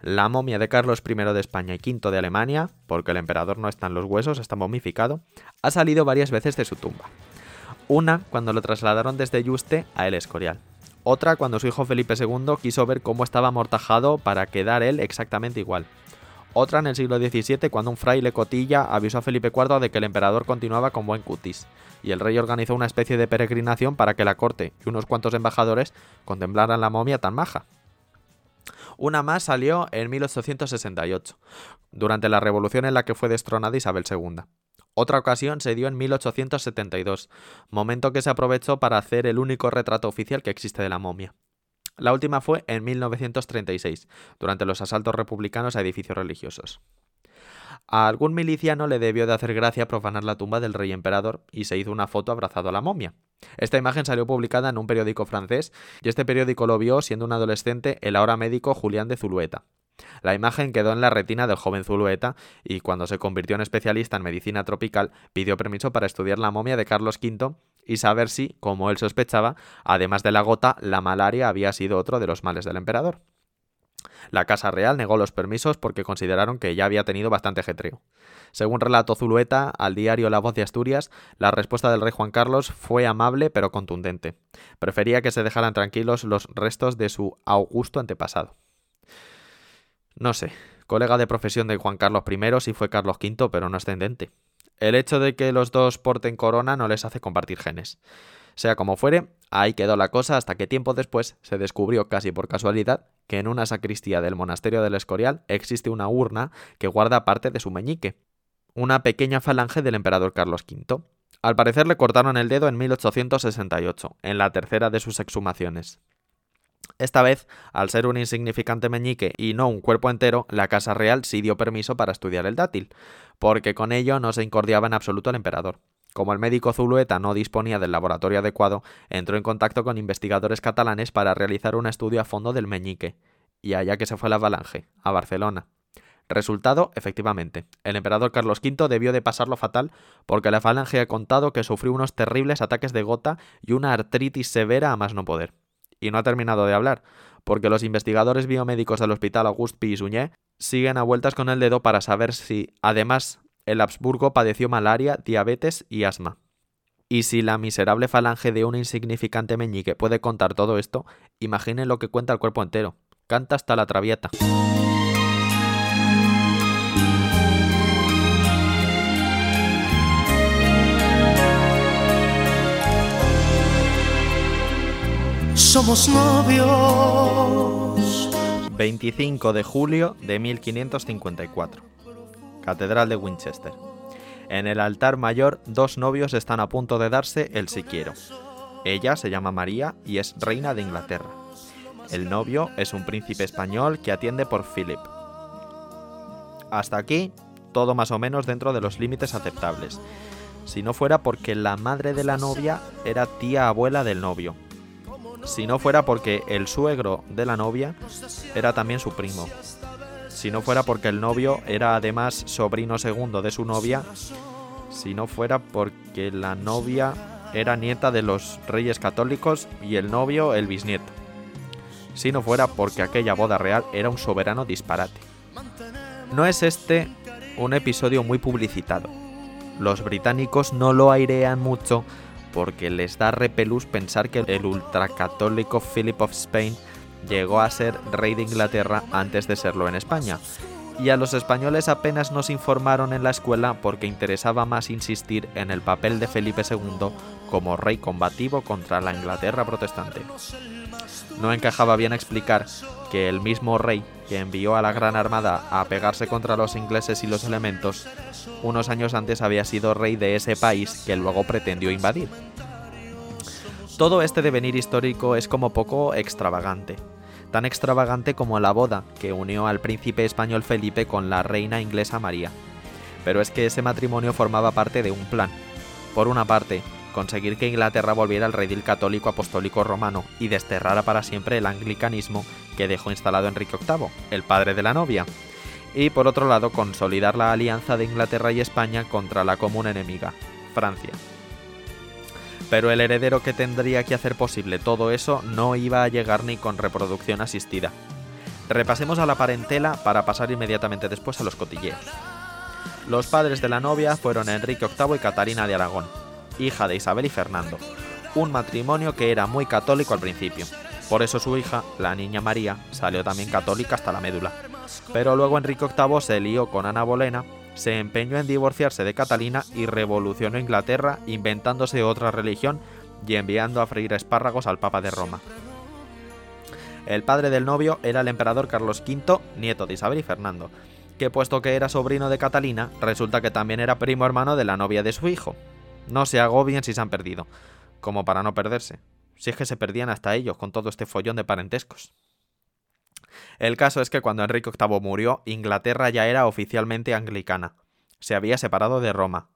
La 0.01 0.29
momia 0.29 0.59
de 0.59 0.67
Carlos 0.67 1.01
I 1.07 1.13
de 1.13 1.39
España 1.39 1.75
y 1.75 1.91
V 1.91 2.11
de 2.11 2.17
Alemania, 2.17 2.69
porque 2.85 3.11
el 3.11 3.17
emperador 3.17 3.57
no 3.57 3.69
está 3.69 3.87
en 3.87 3.93
los 3.93 4.05
huesos, 4.05 4.39
está 4.39 4.55
momificado, 4.55 5.21
ha 5.61 5.71
salido 5.71 6.05
varias 6.05 6.31
veces 6.31 6.55
de 6.55 6.65
su 6.65 6.75
tumba. 6.75 7.05
Una 7.87 8.21
cuando 8.29 8.51
lo 8.51 8.61
trasladaron 8.61 9.17
desde 9.17 9.43
Yuste 9.43 9.85
a 9.95 10.07
El 10.07 10.15
Escorial, 10.15 10.59
otra 11.05 11.35
cuando 11.35 11.59
su 11.59 11.67
hijo 11.67 11.85
Felipe 11.85 12.15
II 12.19 12.55
quiso 12.59 12.85
ver 12.87 13.01
cómo 13.01 13.23
estaba 13.23 13.49
amortajado 13.49 14.17
para 14.17 14.47
quedar 14.47 14.81
él 14.81 14.99
exactamente 14.99 15.59
igual. 15.59 15.85
Otra 16.53 16.79
en 16.79 16.87
el 16.87 16.95
siglo 16.95 17.19
XVII 17.19 17.69
cuando 17.69 17.91
un 17.91 17.97
fraile 17.97 18.31
cotilla 18.31 18.83
avisó 18.83 19.19
a 19.19 19.21
Felipe 19.21 19.51
IV 19.55 19.79
de 19.79 19.91
que 19.91 19.99
el 19.99 20.03
emperador 20.03 20.45
continuaba 20.45 20.89
con 20.89 21.05
buen 21.05 21.21
cutis, 21.21 21.67
y 22.01 22.11
el 22.11 22.19
rey 22.19 22.39
organizó 22.39 22.73
una 22.73 22.87
especie 22.87 23.17
de 23.17 23.27
peregrinación 23.27 23.95
para 23.95 24.15
que 24.15 24.25
la 24.25 24.35
corte 24.35 24.73
y 24.83 24.89
unos 24.89 25.05
cuantos 25.05 25.35
embajadores 25.35 25.93
contemplaran 26.25 26.81
la 26.81 26.89
momia 26.89 27.19
tan 27.19 27.35
maja. 27.35 27.65
Una 28.97 29.21
más 29.21 29.43
salió 29.43 29.87
en 29.91 30.09
1868, 30.09 31.37
durante 31.91 32.29
la 32.29 32.39
revolución 32.39 32.85
en 32.85 32.95
la 32.95 33.05
que 33.05 33.13
fue 33.13 33.29
destronada 33.29 33.77
Isabel 33.77 34.05
II. 34.09 34.43
Otra 34.97 35.19
ocasión 35.19 35.59
se 35.59 35.75
dio 35.75 35.89
en 35.89 35.97
1872, 35.97 37.29
momento 37.69 38.13
que 38.13 38.21
se 38.21 38.29
aprovechó 38.29 38.79
para 38.79 38.97
hacer 38.97 39.27
el 39.27 39.39
único 39.39 39.69
retrato 39.69 40.07
oficial 40.07 40.41
que 40.41 40.51
existe 40.51 40.81
de 40.81 40.87
la 40.87 40.99
momia. 40.99 41.35
La 41.97 42.13
última 42.13 42.39
fue 42.39 42.63
en 42.67 42.85
1936, 42.85 44.07
durante 44.39 44.63
los 44.63 44.79
asaltos 44.79 45.13
republicanos 45.13 45.75
a 45.75 45.81
edificios 45.81 46.17
religiosos. 46.17 46.79
A 47.87 48.07
algún 48.07 48.33
miliciano 48.33 48.87
le 48.87 48.97
debió 48.97 49.27
de 49.27 49.33
hacer 49.33 49.53
gracia 49.53 49.87
profanar 49.87 50.23
la 50.23 50.37
tumba 50.37 50.61
del 50.61 50.73
rey 50.73 50.93
emperador 50.93 51.43
y 51.51 51.65
se 51.65 51.77
hizo 51.77 51.91
una 51.91 52.07
foto 52.07 52.31
abrazado 52.31 52.69
a 52.69 52.71
la 52.71 52.81
momia. 52.81 53.13
Esta 53.57 53.77
imagen 53.77 54.05
salió 54.05 54.25
publicada 54.25 54.69
en 54.69 54.77
un 54.77 54.87
periódico 54.87 55.25
francés 55.25 55.73
y 56.01 56.07
este 56.07 56.23
periódico 56.23 56.67
lo 56.67 56.77
vio 56.77 57.01
siendo 57.01 57.25
un 57.25 57.33
adolescente 57.33 57.99
el 58.01 58.15
ahora 58.15 58.37
médico 58.37 58.73
Julián 58.73 59.09
de 59.09 59.17
Zulueta. 59.17 59.65
La 60.21 60.33
imagen 60.33 60.73
quedó 60.73 60.91
en 60.91 61.01
la 61.01 61.09
retina 61.09 61.47
del 61.47 61.55
joven 61.57 61.83
Zulueta 61.83 62.35
y 62.63 62.79
cuando 62.81 63.07
se 63.07 63.19
convirtió 63.19 63.55
en 63.55 63.61
especialista 63.61 64.17
en 64.17 64.23
medicina 64.23 64.63
tropical 64.63 65.11
pidió 65.33 65.57
permiso 65.57 65.91
para 65.91 66.05
estudiar 66.05 66.39
la 66.39 66.51
momia 66.51 66.77
de 66.77 66.85
Carlos 66.85 67.19
V 67.21 67.55
y 67.85 67.97
saber 67.97 68.29
si, 68.29 68.55
como 68.59 68.89
él 68.89 68.97
sospechaba, 68.97 69.55
además 69.83 70.23
de 70.23 70.31
la 70.31 70.41
gota, 70.41 70.75
la 70.81 71.01
malaria 71.01 71.47
había 71.47 71.71
sido 71.71 71.97
otro 71.97 72.19
de 72.19 72.27
los 72.27 72.43
males 72.43 72.65
del 72.65 72.77
emperador. 72.77 73.21
La 74.31 74.45
Casa 74.45 74.71
Real 74.71 74.97
negó 74.97 75.17
los 75.17 75.31
permisos 75.31 75.77
porque 75.77 76.03
consideraron 76.03 76.57
que 76.57 76.75
ya 76.75 76.85
había 76.85 77.03
tenido 77.03 77.29
bastante 77.29 77.63
jetreo. 77.63 78.01
Según 78.51 78.79
relató 78.79 79.15
Zulueta 79.15 79.69
al 79.69 79.95
diario 79.95 80.29
La 80.29 80.39
Voz 80.39 80.53
de 80.53 80.63
Asturias, 80.63 81.11
la 81.37 81.51
respuesta 81.51 81.91
del 81.91 82.01
rey 82.01 82.11
Juan 82.11 82.31
Carlos 82.31 82.71
fue 82.71 83.05
amable 83.05 83.49
pero 83.49 83.71
contundente. 83.71 84.35
Prefería 84.79 85.21
que 85.21 85.31
se 85.31 85.43
dejaran 85.43 85.73
tranquilos 85.73 86.23
los 86.23 86.47
restos 86.53 86.97
de 86.97 87.09
su 87.09 87.37
augusto 87.45 87.99
antepasado. 87.99 88.55
No 90.17 90.33
sé, 90.33 90.51
colega 90.87 91.17
de 91.17 91.27
profesión 91.27 91.67
de 91.67 91.77
Juan 91.77 91.97
Carlos 91.97 92.23
I 92.29 92.61
sí 92.61 92.73
fue 92.73 92.89
Carlos 92.89 93.17
V, 93.21 93.49
pero 93.49 93.69
no 93.69 93.77
ascendente. 93.77 94.31
El 94.77 94.95
hecho 94.95 95.19
de 95.19 95.35
que 95.35 95.51
los 95.51 95.71
dos 95.71 95.97
porten 95.97 96.37
corona 96.37 96.77
no 96.77 96.87
les 96.87 97.05
hace 97.05 97.19
compartir 97.19 97.59
genes. 97.59 97.99
Sea 98.55 98.77
como 98.77 98.95
fuere, 98.95 99.27
ahí 99.51 99.73
quedó 99.73 99.97
la 99.97 100.11
cosa 100.11 100.37
hasta 100.37 100.55
que 100.55 100.67
tiempo 100.67 100.93
después 100.93 101.35
se 101.41 101.57
descubrió 101.57 102.07
casi 102.07 102.31
por 102.31 102.47
casualidad 102.47 103.07
que 103.27 103.39
en 103.39 103.47
una 103.47 103.65
sacristía 103.65 104.21
del 104.21 104.35
monasterio 104.35 104.81
del 104.81 104.95
Escorial 104.95 105.43
existe 105.49 105.89
una 105.89 106.07
urna 106.07 106.51
que 106.77 106.87
guarda 106.87 107.25
parte 107.25 107.51
de 107.51 107.59
su 107.59 107.69
meñique, 107.71 108.15
una 108.73 109.03
pequeña 109.03 109.41
falange 109.41 109.81
del 109.81 109.95
emperador 109.95 110.33
Carlos 110.33 110.63
V. 110.69 111.03
Al 111.41 111.55
parecer 111.57 111.87
le 111.87 111.97
cortaron 111.97 112.37
el 112.37 112.47
dedo 112.47 112.69
en 112.69 112.77
1868, 112.77 114.15
en 114.21 114.37
la 114.37 114.51
tercera 114.51 114.89
de 114.89 115.01
sus 115.01 115.19
exhumaciones. 115.19 115.99
Esta 116.97 117.21
vez, 117.21 117.47
al 117.73 117.89
ser 117.89 118.07
un 118.07 118.17
insignificante 118.17 118.87
meñique 118.87 119.33
y 119.37 119.53
no 119.53 119.67
un 119.67 119.81
cuerpo 119.81 120.09
entero, 120.09 120.45
la 120.49 120.69
Casa 120.69 120.93
Real 120.93 121.25
sí 121.25 121.41
dio 121.41 121.57
permiso 121.57 121.97
para 121.97 122.13
estudiar 122.13 122.45
el 122.45 122.55
dátil, 122.55 122.89
porque 123.37 123.75
con 123.75 123.91
ello 123.91 124.19
no 124.19 124.31
se 124.31 124.43
incordiaba 124.43 124.87
en 124.87 124.93
absoluto 124.93 125.29
el 125.29 125.35
emperador. 125.35 125.79
Como 126.13 126.31
el 126.31 126.39
médico 126.39 126.71
Zulueta 126.71 127.19
no 127.19 127.33
disponía 127.33 127.79
del 127.79 127.91
laboratorio 127.91 128.39
adecuado, 128.39 128.83
entró 129.09 129.35
en 129.35 129.43
contacto 129.43 129.83
con 129.83 129.97
investigadores 129.97 130.61
catalanes 130.61 131.11
para 131.11 131.33
realizar 131.33 131.75
un 131.75 131.87
estudio 131.87 132.21
a 132.21 132.25
fondo 132.25 132.53
del 132.53 132.67
meñique, 132.67 133.17
y 133.61 133.73
allá 133.73 133.97
que 133.97 134.05
se 134.05 134.15
fue 134.15 134.29
la 134.29 134.37
avalanche, 134.37 134.87
a 135.03 135.11
Barcelona. 135.11 135.67
Resultado, 136.29 136.91
efectivamente, 136.95 137.65
el 137.83 137.97
emperador 137.97 138.31
Carlos 138.31 138.61
V 138.63 138.87
debió 138.87 139.11
de 139.11 139.21
pasarlo 139.21 139.57
fatal 139.57 139.91
porque 140.25 140.49
la 140.49 140.61
falange 140.61 140.99
ha 141.01 141.07
contado 141.07 141.51
que 141.51 141.63
sufrió 141.63 141.91
unos 141.91 142.13
terribles 142.13 142.61
ataques 142.61 142.93
de 142.93 143.03
gota 143.03 143.37
y 143.61 143.73
una 143.73 143.93
artritis 143.93 144.47
severa 144.47 144.91
a 144.91 144.97
más 144.97 145.13
no 145.13 145.25
poder 145.25 145.53
y 145.99 146.11
no 146.11 146.17
ha 146.17 146.23
terminado 146.23 146.65
de 146.65 146.73
hablar, 146.73 147.03
porque 147.43 147.69
los 147.69 147.83
investigadores 147.83 148.47
biomédicos 148.47 148.99
del 148.99 149.11
Hospital 149.11 149.47
Auguste 149.47 149.77
Pisuñé 149.77 150.31
siguen 150.59 150.97
a 150.97 151.03
vueltas 151.03 151.35
con 151.35 151.49
el 151.49 151.59
dedo 151.59 151.81
para 151.81 152.01
saber 152.01 152.33
si, 152.33 152.73
además, 152.81 153.39
el 153.65 153.81
Habsburgo 153.81 154.33
padeció 154.33 154.69
malaria, 154.69 155.19
diabetes 155.23 155.85
y 155.89 156.03
asma. 156.03 156.37
Y 157.07 157.23
si 157.23 157.41
la 157.41 157.57
miserable 157.57 158.07
falange 158.07 158.51
de 158.51 158.65
un 158.65 158.75
insignificante 158.75 159.57
meñique 159.57 159.95
puede 159.95 160.19
contar 160.19 160.55
todo 160.55 160.79
esto, 160.79 161.05
imaginen 161.39 161.87
lo 161.87 161.99
que 161.99 162.07
cuenta 162.07 162.33
el 162.33 162.39
cuerpo 162.39 162.63
entero. 162.63 162.95
Canta 163.27 163.55
hasta 163.55 163.75
la 163.75 163.85
traviata. 163.85 164.29
Somos 175.75 176.07
novios. 176.07 176.69
25 178.77 179.51
de 179.51 179.61
julio 179.61 180.15
de 180.21 180.39
1554. 180.39 181.83
Catedral 182.61 183.09
de 183.09 183.17
Winchester. 183.17 183.73
En 184.47 184.67
el 184.67 184.79
altar 184.79 185.17
mayor, 185.17 185.59
dos 185.65 185.97
novios 185.97 186.33
están 186.33 186.61
a 186.61 186.69
punto 186.69 186.97
de 186.97 187.09
darse 187.09 187.51
el 187.53 187.67
si 187.67 187.83
quiero. 187.83 188.13
Ella 188.85 189.17
se 189.17 189.29
llama 189.29 189.51
María 189.51 189.95
y 190.05 190.19
es 190.19 190.35
reina 190.39 190.73
de 190.73 190.83
Inglaterra. 190.83 191.29
El 192.09 192.29
novio 192.29 192.69
es 192.77 192.93
un 192.93 193.05
príncipe 193.05 193.43
español 193.43 193.99
que 193.99 194.13
atiende 194.13 194.45
por 194.45 194.63
Philip. 194.63 195.01
Hasta 196.71 196.95
aquí, 196.95 197.33
todo 197.73 197.95
más 197.95 198.11
o 198.11 198.19
menos 198.19 198.45
dentro 198.45 198.71
de 198.71 198.79
los 198.79 198.97
límites 198.97 199.35
aceptables. 199.35 199.99
Si 200.63 200.83
no 200.83 200.93
fuera 200.93 201.21
porque 201.21 201.53
la 201.53 201.75
madre 201.75 202.13
de 202.13 202.23
la 202.23 202.37
novia 202.37 202.79
era 203.03 203.25
tía 203.25 203.67
abuela 203.67 204.05
del 204.05 204.21
novio, 204.21 204.55
si 205.45 205.67
no 205.67 205.79
fuera 205.79 206.05
porque 206.05 206.43
el 206.47 206.67
suegro 206.67 207.23
de 207.29 207.45
la 207.45 207.55
novia 207.55 207.95
era 208.55 208.73
también 208.73 208.99
su 208.99 209.11
primo. 209.13 209.47
Si 210.29 210.51
no 210.51 210.61
fuera 210.61 210.83
porque 210.83 211.07
el 211.07 211.21
novio 211.21 211.61
era 211.65 211.95
además 211.95 212.43
sobrino 212.45 212.97
segundo 212.97 213.41
de 213.41 213.51
su 213.51 213.63
novia. 213.63 214.03
Si 214.89 215.13
no 215.13 215.27
fuera 215.27 215.59
porque 215.59 216.31
la 216.31 216.55
novia 216.55 217.13
era 217.53 217.77
nieta 217.77 218.11
de 218.11 218.21
los 218.21 218.59
reyes 218.67 218.99
católicos 218.99 219.67
y 219.81 219.95
el 219.95 220.11
novio 220.11 220.53
el 220.53 220.67
bisnieto. 220.67 221.05
Si 222.15 222.31
no 222.31 222.41
fuera 222.41 222.67
porque 222.67 223.01
aquella 223.01 223.33
boda 223.33 223.57
real 223.57 223.85
era 223.93 224.09
un 224.09 224.17
soberano 224.17 224.65
disparate. 224.65 225.19
No 226.33 226.45
es 226.45 226.63
este 226.63 227.07
un 227.57 227.73
episodio 227.73 228.23
muy 228.23 228.37
publicitado. 228.37 229.09
Los 229.79 230.03
británicos 230.03 230.73
no 230.73 230.93
lo 230.93 231.11
airean 231.11 231.59
mucho 231.59 232.03
porque 232.55 232.89
les 232.89 233.19
da 233.19 233.31
repelús 233.31 233.85
pensar 233.85 234.29
que 234.29 234.39
el 234.47 234.65
ultracatólico 234.65 235.81
Philip 235.81 236.21
of 236.21 236.31
Spain 236.31 236.75
llegó 237.27 237.59
a 237.59 237.69
ser 237.69 237.99
rey 238.13 238.33
de 238.33 238.43
Inglaterra 238.43 239.03
antes 239.11 239.47
de 239.47 239.57
serlo 239.57 239.89
en 239.89 239.95
España. 239.95 240.39
Y 240.97 241.09
a 241.09 241.17
los 241.17 241.33
españoles 241.33 241.89
apenas 241.89 242.31
nos 242.31 242.49
informaron 242.49 243.11
en 243.11 243.23
la 243.23 243.31
escuela 243.31 243.81
porque 243.81 244.07
interesaba 244.07 244.65
más 244.65 244.89
insistir 244.89 245.49
en 245.53 245.69
el 245.69 245.81
papel 245.81 246.21
de 246.21 246.27
Felipe 246.27 246.61
II 246.69 247.09
como 247.51 247.75
rey 247.75 247.97
combativo 247.97 248.61
contra 248.61 249.01
la 249.01 249.13
Inglaterra 249.13 249.65
protestante. 249.65 250.21
No 251.41 251.51
encajaba 251.51 251.97
bien 251.97 252.13
explicar 252.13 252.65
que 253.11 253.27
el 253.27 253.41
mismo 253.41 253.77
rey 253.77 254.01
que 254.27 254.39
envió 254.39 254.75
a 254.75 254.81
la 254.81 254.91
Gran 254.91 255.15
Armada 255.15 255.63
a 255.71 255.85
pegarse 255.85 256.27
contra 256.27 256.57
los 256.57 256.75
ingleses 256.75 257.23
y 257.23 257.27
los 257.27 257.43
elementos, 257.43 258.07
unos 258.63 258.89
años 258.89 259.13
antes 259.13 259.41
había 259.41 259.65
sido 259.65 259.93
rey 259.93 260.15
de 260.15 260.35
ese 260.35 260.55
país 260.55 261.03
que 261.05 261.15
luego 261.15 261.43
pretendió 261.43 261.91
invadir. 261.91 262.29
Todo 263.97 264.21
este 264.21 264.41
devenir 264.41 264.75
histórico 264.75 265.35
es 265.35 265.47
como 265.47 265.71
poco 265.71 266.13
extravagante, 266.13 266.97
tan 267.51 267.63
extravagante 267.63 268.33
como 268.33 268.59
la 268.59 268.73
boda 268.73 269.03
que 269.19 269.31
unió 269.31 269.67
al 269.67 269.79
príncipe 269.79 270.25
español 270.25 270.63
Felipe 270.63 271.05
con 271.05 271.29
la 271.29 271.43
reina 271.43 271.79
inglesa 271.79 272.19
María. 272.19 272.51
Pero 273.23 273.39
es 273.39 273.51
que 273.51 273.65
ese 273.65 273.81
matrimonio 273.81 274.33
formaba 274.33 274.71
parte 274.71 275.01
de 275.01 275.11
un 275.11 275.23
plan. 275.25 275.49
Por 276.13 276.27
una 276.27 276.43
parte, 276.43 276.81
conseguir 277.13 277.57
que 277.57 277.69
Inglaterra 277.69 278.11
volviera 278.11 278.45
al 278.45 278.53
redil 278.53 278.83
católico 278.83 279.29
apostólico 279.29 279.85
romano 279.85 280.25
y 280.39 280.49
desterrara 280.49 281.01
para 281.03 281.23
siempre 281.23 281.57
el 281.57 281.65
anglicanismo 281.65 282.45
que 282.75 282.87
dejó 282.87 283.11
instalado 283.11 283.47
Enrique 283.47 283.77
VIII, 283.77 284.07
el 284.31 284.43
padre 284.43 284.73
de 284.73 284.83
la 284.83 284.93
novia. 284.93 285.25
Y 285.93 286.09
por 286.09 286.27
otro 286.27 286.47
lado, 286.47 286.71
consolidar 286.71 287.37
la 287.37 287.51
alianza 287.51 287.97
de 287.97 288.05
Inglaterra 288.05 288.51
y 288.51 288.59
España 288.59 289.05
contra 289.05 289.43
la 289.43 289.57
común 289.57 289.87
enemiga, 289.87 290.33
Francia. 290.73 291.11
Pero 292.69 292.91
el 292.91 293.01
heredero 293.01 293.41
que 293.41 293.53
tendría 293.53 294.03
que 294.03 294.15
hacer 294.15 294.35
posible 294.35 294.79
todo 294.79 295.11
eso 295.11 295.41
no 295.43 295.75
iba 295.75 296.03
a 296.03 296.07
llegar 296.07 296.43
ni 296.43 296.57
con 296.57 296.77
reproducción 296.77 297.41
asistida. 297.41 297.91
Repasemos 298.67 299.19
a 299.19 299.25
la 299.25 299.35
parentela 299.35 299.93
para 300.03 300.25
pasar 300.25 300.51
inmediatamente 300.51 301.07
después 301.07 301.39
a 301.39 301.43
los 301.43 301.55
cotilleos. 301.55 301.99
Los 303.07 303.27
padres 303.27 303.61
de 303.61 303.69
la 303.69 303.79
novia 303.79 304.17
fueron 304.17 304.49
Enrique 304.49 304.87
VIII 304.87 305.15
y 305.15 305.19
Catalina 305.19 305.67
de 305.67 305.75
Aragón, 305.75 306.05
hija 306.57 306.87
de 306.87 306.95
Isabel 306.95 307.25
y 307.25 307.29
Fernando, 307.29 307.77
un 308.33 308.51
matrimonio 308.51 309.15
que 309.15 309.31
era 309.31 309.45
muy 309.45 309.67
católico 309.67 310.15
al 310.15 310.19
principio. 310.19 310.65
Por 311.09 311.21
eso 311.21 311.39
su 311.39 311.57
hija, 311.57 311.83
la 311.99 312.15
niña 312.15 312.41
María, 312.41 312.77
salió 312.91 313.23
también 313.23 313.49
católica 313.49 313.95
hasta 313.95 314.11
la 314.11 314.21
médula. 314.21 314.51
Pero 315.13 315.35
luego 315.35 315.57
Enrique 315.57 315.85
VIII 315.85 316.21
se 316.21 316.39
lió 316.39 316.67
con 316.67 316.85
Ana 316.85 317.03
Bolena 317.03 317.43
se 317.75 317.99
empeñó 317.99 318.37
en 318.37 318.47
divorciarse 318.47 319.03
de 319.03 319.13
Catalina 319.13 319.63
y 319.75 319.85
revolucionó 319.85 320.57
Inglaterra 320.57 321.19
inventándose 321.27 322.03
otra 322.03 322.31
religión 322.31 322.79
y 323.27 323.35
enviando 323.35 323.81
a 323.81 323.87
freír 323.87 324.13
espárragos 324.13 324.65
al 324.65 324.79
Papa 324.79 325.01
de 325.01 325.11
Roma. 325.11 325.41
El 327.05 327.23
padre 327.23 327.49
del 327.49 327.65
novio 327.65 327.99
era 328.01 328.21
el 328.21 328.27
emperador 328.27 328.67
Carlos 328.67 329.03
V, 329.05 329.39
nieto 329.57 329.85
de 329.85 329.93
Isabel 329.93 330.19
y 330.19 330.23
Fernando, 330.23 330.71
que 331.19 331.29
puesto 331.29 331.61
que 331.61 331.75
era 331.75 331.89
sobrino 331.89 332.29
de 332.29 332.37
Catalina, 332.37 332.89
resulta 332.99 333.41
que 333.41 333.51
también 333.51 333.79
era 333.79 333.99
primo 333.99 334.25
hermano 334.25 334.55
de 334.55 334.65
la 334.65 334.77
novia 334.77 335.03
de 335.03 335.13
su 335.13 335.27
hijo. 335.27 335.55
No 336.07 336.25
se 336.25 336.39
agobien 336.39 336.83
si 336.83 336.93
se 336.93 337.01
han 337.01 337.09
perdido, 337.09 337.45
como 337.99 338.25
para 338.25 338.41
no 338.41 338.53
perderse, 338.53 338.99
si 339.37 339.49
es 339.49 339.55
que 339.55 339.65
se 339.65 339.77
perdían 339.77 340.09
hasta 340.09 340.35
ellos 340.35 340.57
con 340.57 340.71
todo 340.71 340.89
este 340.89 341.05
follón 341.05 341.35
de 341.35 341.43
parentescos. 341.43 342.13
El 343.59 343.77
caso 343.77 344.01
es 344.01 344.09
que 344.09 344.21
cuando 344.21 344.43
Enrique 344.43 344.71
VIII 344.71 344.99
murió, 344.99 345.41
Inglaterra 345.45 346.09
ya 346.09 346.27
era 346.27 346.47
oficialmente 346.47 347.13
anglicana. 347.13 347.75
Se 348.19 348.35
había 348.35 348.57
separado 348.57 349.01
de 349.01 349.13
Roma. 349.13 349.49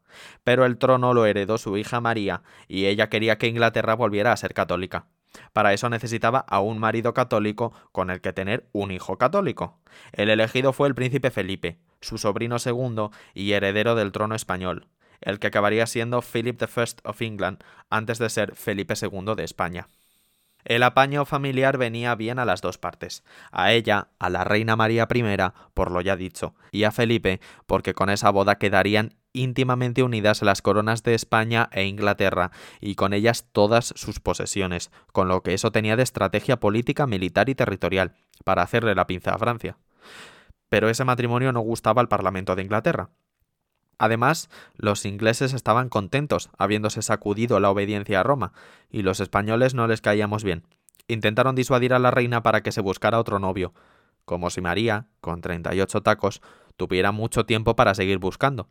Pero 0.43 0.65
el 0.65 0.77
trono 0.77 1.13
lo 1.13 1.25
heredó 1.25 1.57
su 1.57 1.77
hija 1.77 2.01
María, 2.01 2.41
y 2.67 2.85
ella 2.85 3.09
quería 3.09 3.37
que 3.37 3.47
Inglaterra 3.47 3.93
volviera 3.95 4.31
a 4.31 4.37
ser 4.37 4.53
católica. 4.53 5.07
Para 5.53 5.73
eso 5.73 5.89
necesitaba 5.89 6.39
a 6.39 6.59
un 6.59 6.79
marido 6.79 7.13
católico 7.13 7.71
con 7.91 8.09
el 8.09 8.19
que 8.19 8.33
tener 8.33 8.67
un 8.71 8.91
hijo 8.91 9.17
católico. 9.17 9.79
El 10.11 10.29
elegido 10.29 10.73
fue 10.73 10.87
el 10.87 10.95
príncipe 10.95 11.29
Felipe, 11.29 11.79
su 12.01 12.17
sobrino 12.17 12.57
segundo 12.57 13.11
y 13.33 13.51
heredero 13.51 13.95
del 13.95 14.11
trono 14.11 14.35
español, 14.35 14.87
el 15.21 15.39
que 15.39 15.47
acabaría 15.47 15.85
siendo 15.87 16.21
Philip 16.21 16.61
I 16.61 16.65
of 17.03 17.21
England 17.21 17.63
antes 17.89 18.19
de 18.19 18.29
ser 18.29 18.55
Felipe 18.55 18.93
II 18.99 19.35
de 19.35 19.43
España. 19.43 19.87
El 20.65 20.83
apaño 20.83 21.23
familiar 21.25 21.77
venía 21.77 22.15
bien 22.15 22.37
a 22.37 22.45
las 22.45 22.61
dos 22.61 22.77
partes, 22.77 23.23
a 23.51 23.71
ella, 23.71 24.09
a 24.19 24.29
la 24.29 24.43
reina 24.43 24.75
María 24.75 25.07
I, 25.13 25.23
por 25.73 25.89
lo 25.89 26.01
ya 26.01 26.17
dicho, 26.17 26.53
y 26.71 26.83
a 26.83 26.91
Felipe, 26.91 27.39
porque 27.65 27.93
con 27.93 28.09
esa 28.09 28.29
boda 28.29 28.57
quedarían 28.57 29.15
íntimamente 29.31 30.03
unidas 30.03 30.41
las 30.41 30.61
coronas 30.61 31.03
de 31.03 31.13
España 31.13 31.69
e 31.71 31.85
Inglaterra, 31.85 32.51
y 32.81 32.95
con 32.95 33.13
ellas 33.13 33.47
todas 33.51 33.93
sus 33.95 34.19
posesiones, 34.19 34.91
con 35.13 35.29
lo 35.29 35.43
que 35.43 35.53
eso 35.53 35.71
tenía 35.71 35.95
de 35.95 36.03
estrategia 36.03 36.59
política, 36.59 37.07
militar 37.07 37.47
y 37.47 37.55
territorial, 37.55 38.15
para 38.43 38.61
hacerle 38.61 38.95
la 38.95 39.07
pinza 39.07 39.31
a 39.33 39.37
Francia. 39.37 39.77
Pero 40.67 40.89
ese 40.89 41.05
matrimonio 41.05 41.53
no 41.53 41.61
gustaba 41.61 42.01
al 42.01 42.09
Parlamento 42.09 42.55
de 42.55 42.63
Inglaterra. 42.63 43.09
Además, 43.99 44.49
los 44.75 45.05
ingleses 45.05 45.53
estaban 45.53 45.89
contentos, 45.89 46.49
habiéndose 46.57 47.01
sacudido 47.01 47.59
la 47.59 47.69
obediencia 47.69 48.21
a 48.21 48.23
Roma, 48.23 48.53
y 48.89 49.03
los 49.03 49.19
españoles 49.19 49.75
no 49.75 49.87
les 49.87 50.01
caíamos 50.01 50.43
bien. 50.43 50.63
Intentaron 51.07 51.53
disuadir 51.53 51.93
a 51.93 51.99
la 51.99 52.09
reina 52.09 52.41
para 52.41 52.63
que 52.63 52.71
se 52.71 52.81
buscara 52.81 53.19
otro 53.19 53.39
novio, 53.39 53.73
como 54.29 54.49
si 54.51 54.61
María, 54.61 55.07
con 55.21 55.41
38 55.41 56.01
tacos, 56.01 56.41
tuviera 56.77 57.11
mucho 57.11 57.45
tiempo 57.45 57.75
para 57.75 57.93
seguir 57.93 58.19
buscando. 58.19 58.69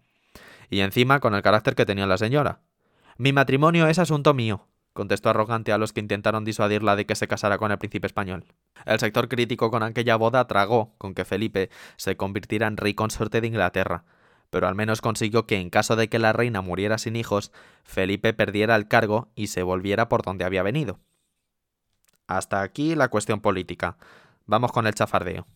Y 0.71 0.81
encima 0.81 1.21
con 1.21 1.35
el 1.35 1.43
carácter 1.43 1.75
que 1.75 1.85
tenía 1.85 2.07
la 2.07 2.17
señora. 2.17 2.61
Mi 3.17 3.33
matrimonio 3.33 3.89
es 3.89 3.99
asunto 3.99 4.35
mío, 4.35 4.67
contestó 4.93 5.31
arrogante 5.31 5.73
a 5.73 5.79
los 5.79 5.93
que 5.93 6.01
intentaron 6.01 6.45
disuadirla 6.45 6.97
de 6.97 7.07
que 7.07 7.17
se 7.17 7.29
casara 7.29 7.59
con 7.59 7.73
el 7.73 7.79
príncipe 7.79 8.07
español. 8.07 8.45
El 8.87 9.01
sector 9.01 9.29
crítico 9.29 9.71
con 9.71 9.83
aquella 9.83 10.17
boda 10.17 10.47
tragó 10.47 10.95
con 10.97 11.13
que 11.13 11.25
Felipe 11.25 11.71
se 11.97 12.17
convirtiera 12.17 12.69
en 12.69 12.77
rey 12.77 12.95
consorte 12.95 13.41
de 13.41 13.49
Inglaterra, 13.49 14.05
pero 14.51 14.69
al 14.69 14.75
menos 14.75 15.01
consiguió 15.01 15.47
que 15.47 15.61
en 15.61 15.71
caso 15.71 15.97
de 15.97 16.09
que 16.09 16.19
la 16.19 16.33
reina 16.33 16.61
muriera 16.61 16.99
sin 16.99 17.17
hijos, 17.17 17.53
Felipe 17.85 18.33
perdiera 18.33 18.77
el 18.77 18.89
cargo 18.89 19.29
y 19.35 19.49
se 19.49 19.63
volviera 19.63 20.09
por 20.09 20.23
donde 20.23 20.45
había 20.45 20.63
venido. 20.63 20.99
Hasta 22.27 22.63
aquí 22.63 22.95
la 22.95 23.09
cuestión 23.09 23.41
política. 23.41 23.97
Vamos 24.47 24.73
con 24.73 24.87
el 24.87 24.95
chafardeo. 24.95 25.47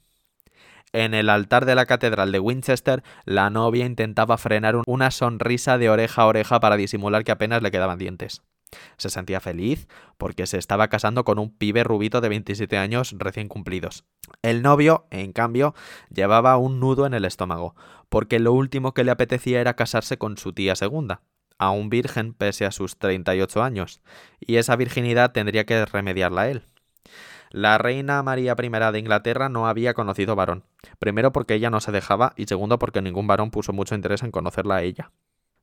En 0.92 1.14
el 1.14 1.30
altar 1.30 1.64
de 1.64 1.74
la 1.74 1.86
catedral 1.86 2.32
de 2.32 2.40
Winchester, 2.40 3.02
la 3.24 3.48
novia 3.48 3.86
intentaba 3.86 4.36
frenar 4.36 4.76
una 4.86 5.10
sonrisa 5.10 5.78
de 5.78 5.88
oreja 5.88 6.22
a 6.22 6.26
oreja 6.26 6.60
para 6.60 6.76
disimular 6.76 7.24
que 7.24 7.32
apenas 7.32 7.62
le 7.62 7.70
quedaban 7.70 7.98
dientes. 7.98 8.42
Se 8.96 9.10
sentía 9.10 9.40
feliz 9.40 9.88
porque 10.18 10.46
se 10.46 10.58
estaba 10.58 10.88
casando 10.88 11.24
con 11.24 11.38
un 11.38 11.56
pibe 11.56 11.84
rubito 11.84 12.20
de 12.20 12.28
27 12.28 12.78
años 12.78 13.14
recién 13.18 13.48
cumplidos. 13.48 14.04
El 14.42 14.62
novio, 14.62 15.06
en 15.10 15.32
cambio, 15.32 15.74
llevaba 16.12 16.56
un 16.56 16.80
nudo 16.80 17.06
en 17.06 17.14
el 17.14 17.24
estómago, 17.24 17.74
porque 18.08 18.38
lo 18.38 18.52
último 18.52 18.94
que 18.94 19.04
le 19.04 19.10
apetecía 19.10 19.60
era 19.60 19.74
casarse 19.74 20.18
con 20.18 20.36
su 20.36 20.52
tía 20.52 20.76
segunda, 20.76 21.22
aún 21.58 21.90
virgen 21.90 22.34
pese 22.34 22.64
a 22.66 22.72
sus 22.72 22.98
38 22.98 23.62
años, 23.62 24.00
y 24.40 24.56
esa 24.56 24.76
virginidad 24.76 25.32
tendría 25.32 25.64
que 25.64 25.84
remediarla 25.84 26.48
él. 26.48 26.62
La 27.50 27.76
reina 27.76 28.22
María 28.22 28.56
I 28.58 28.92
de 28.92 28.98
Inglaterra 28.98 29.50
no 29.50 29.68
había 29.68 29.92
conocido 29.92 30.34
varón, 30.34 30.64
primero 30.98 31.32
porque 31.32 31.52
ella 31.52 31.68
no 31.68 31.80
se 31.80 31.92
dejaba 31.92 32.32
y 32.36 32.46
segundo 32.46 32.78
porque 32.78 33.02
ningún 33.02 33.26
varón 33.26 33.50
puso 33.50 33.74
mucho 33.74 33.94
interés 33.94 34.22
en 34.22 34.30
conocerla 34.30 34.76
a 34.76 34.82
ella. 34.82 35.10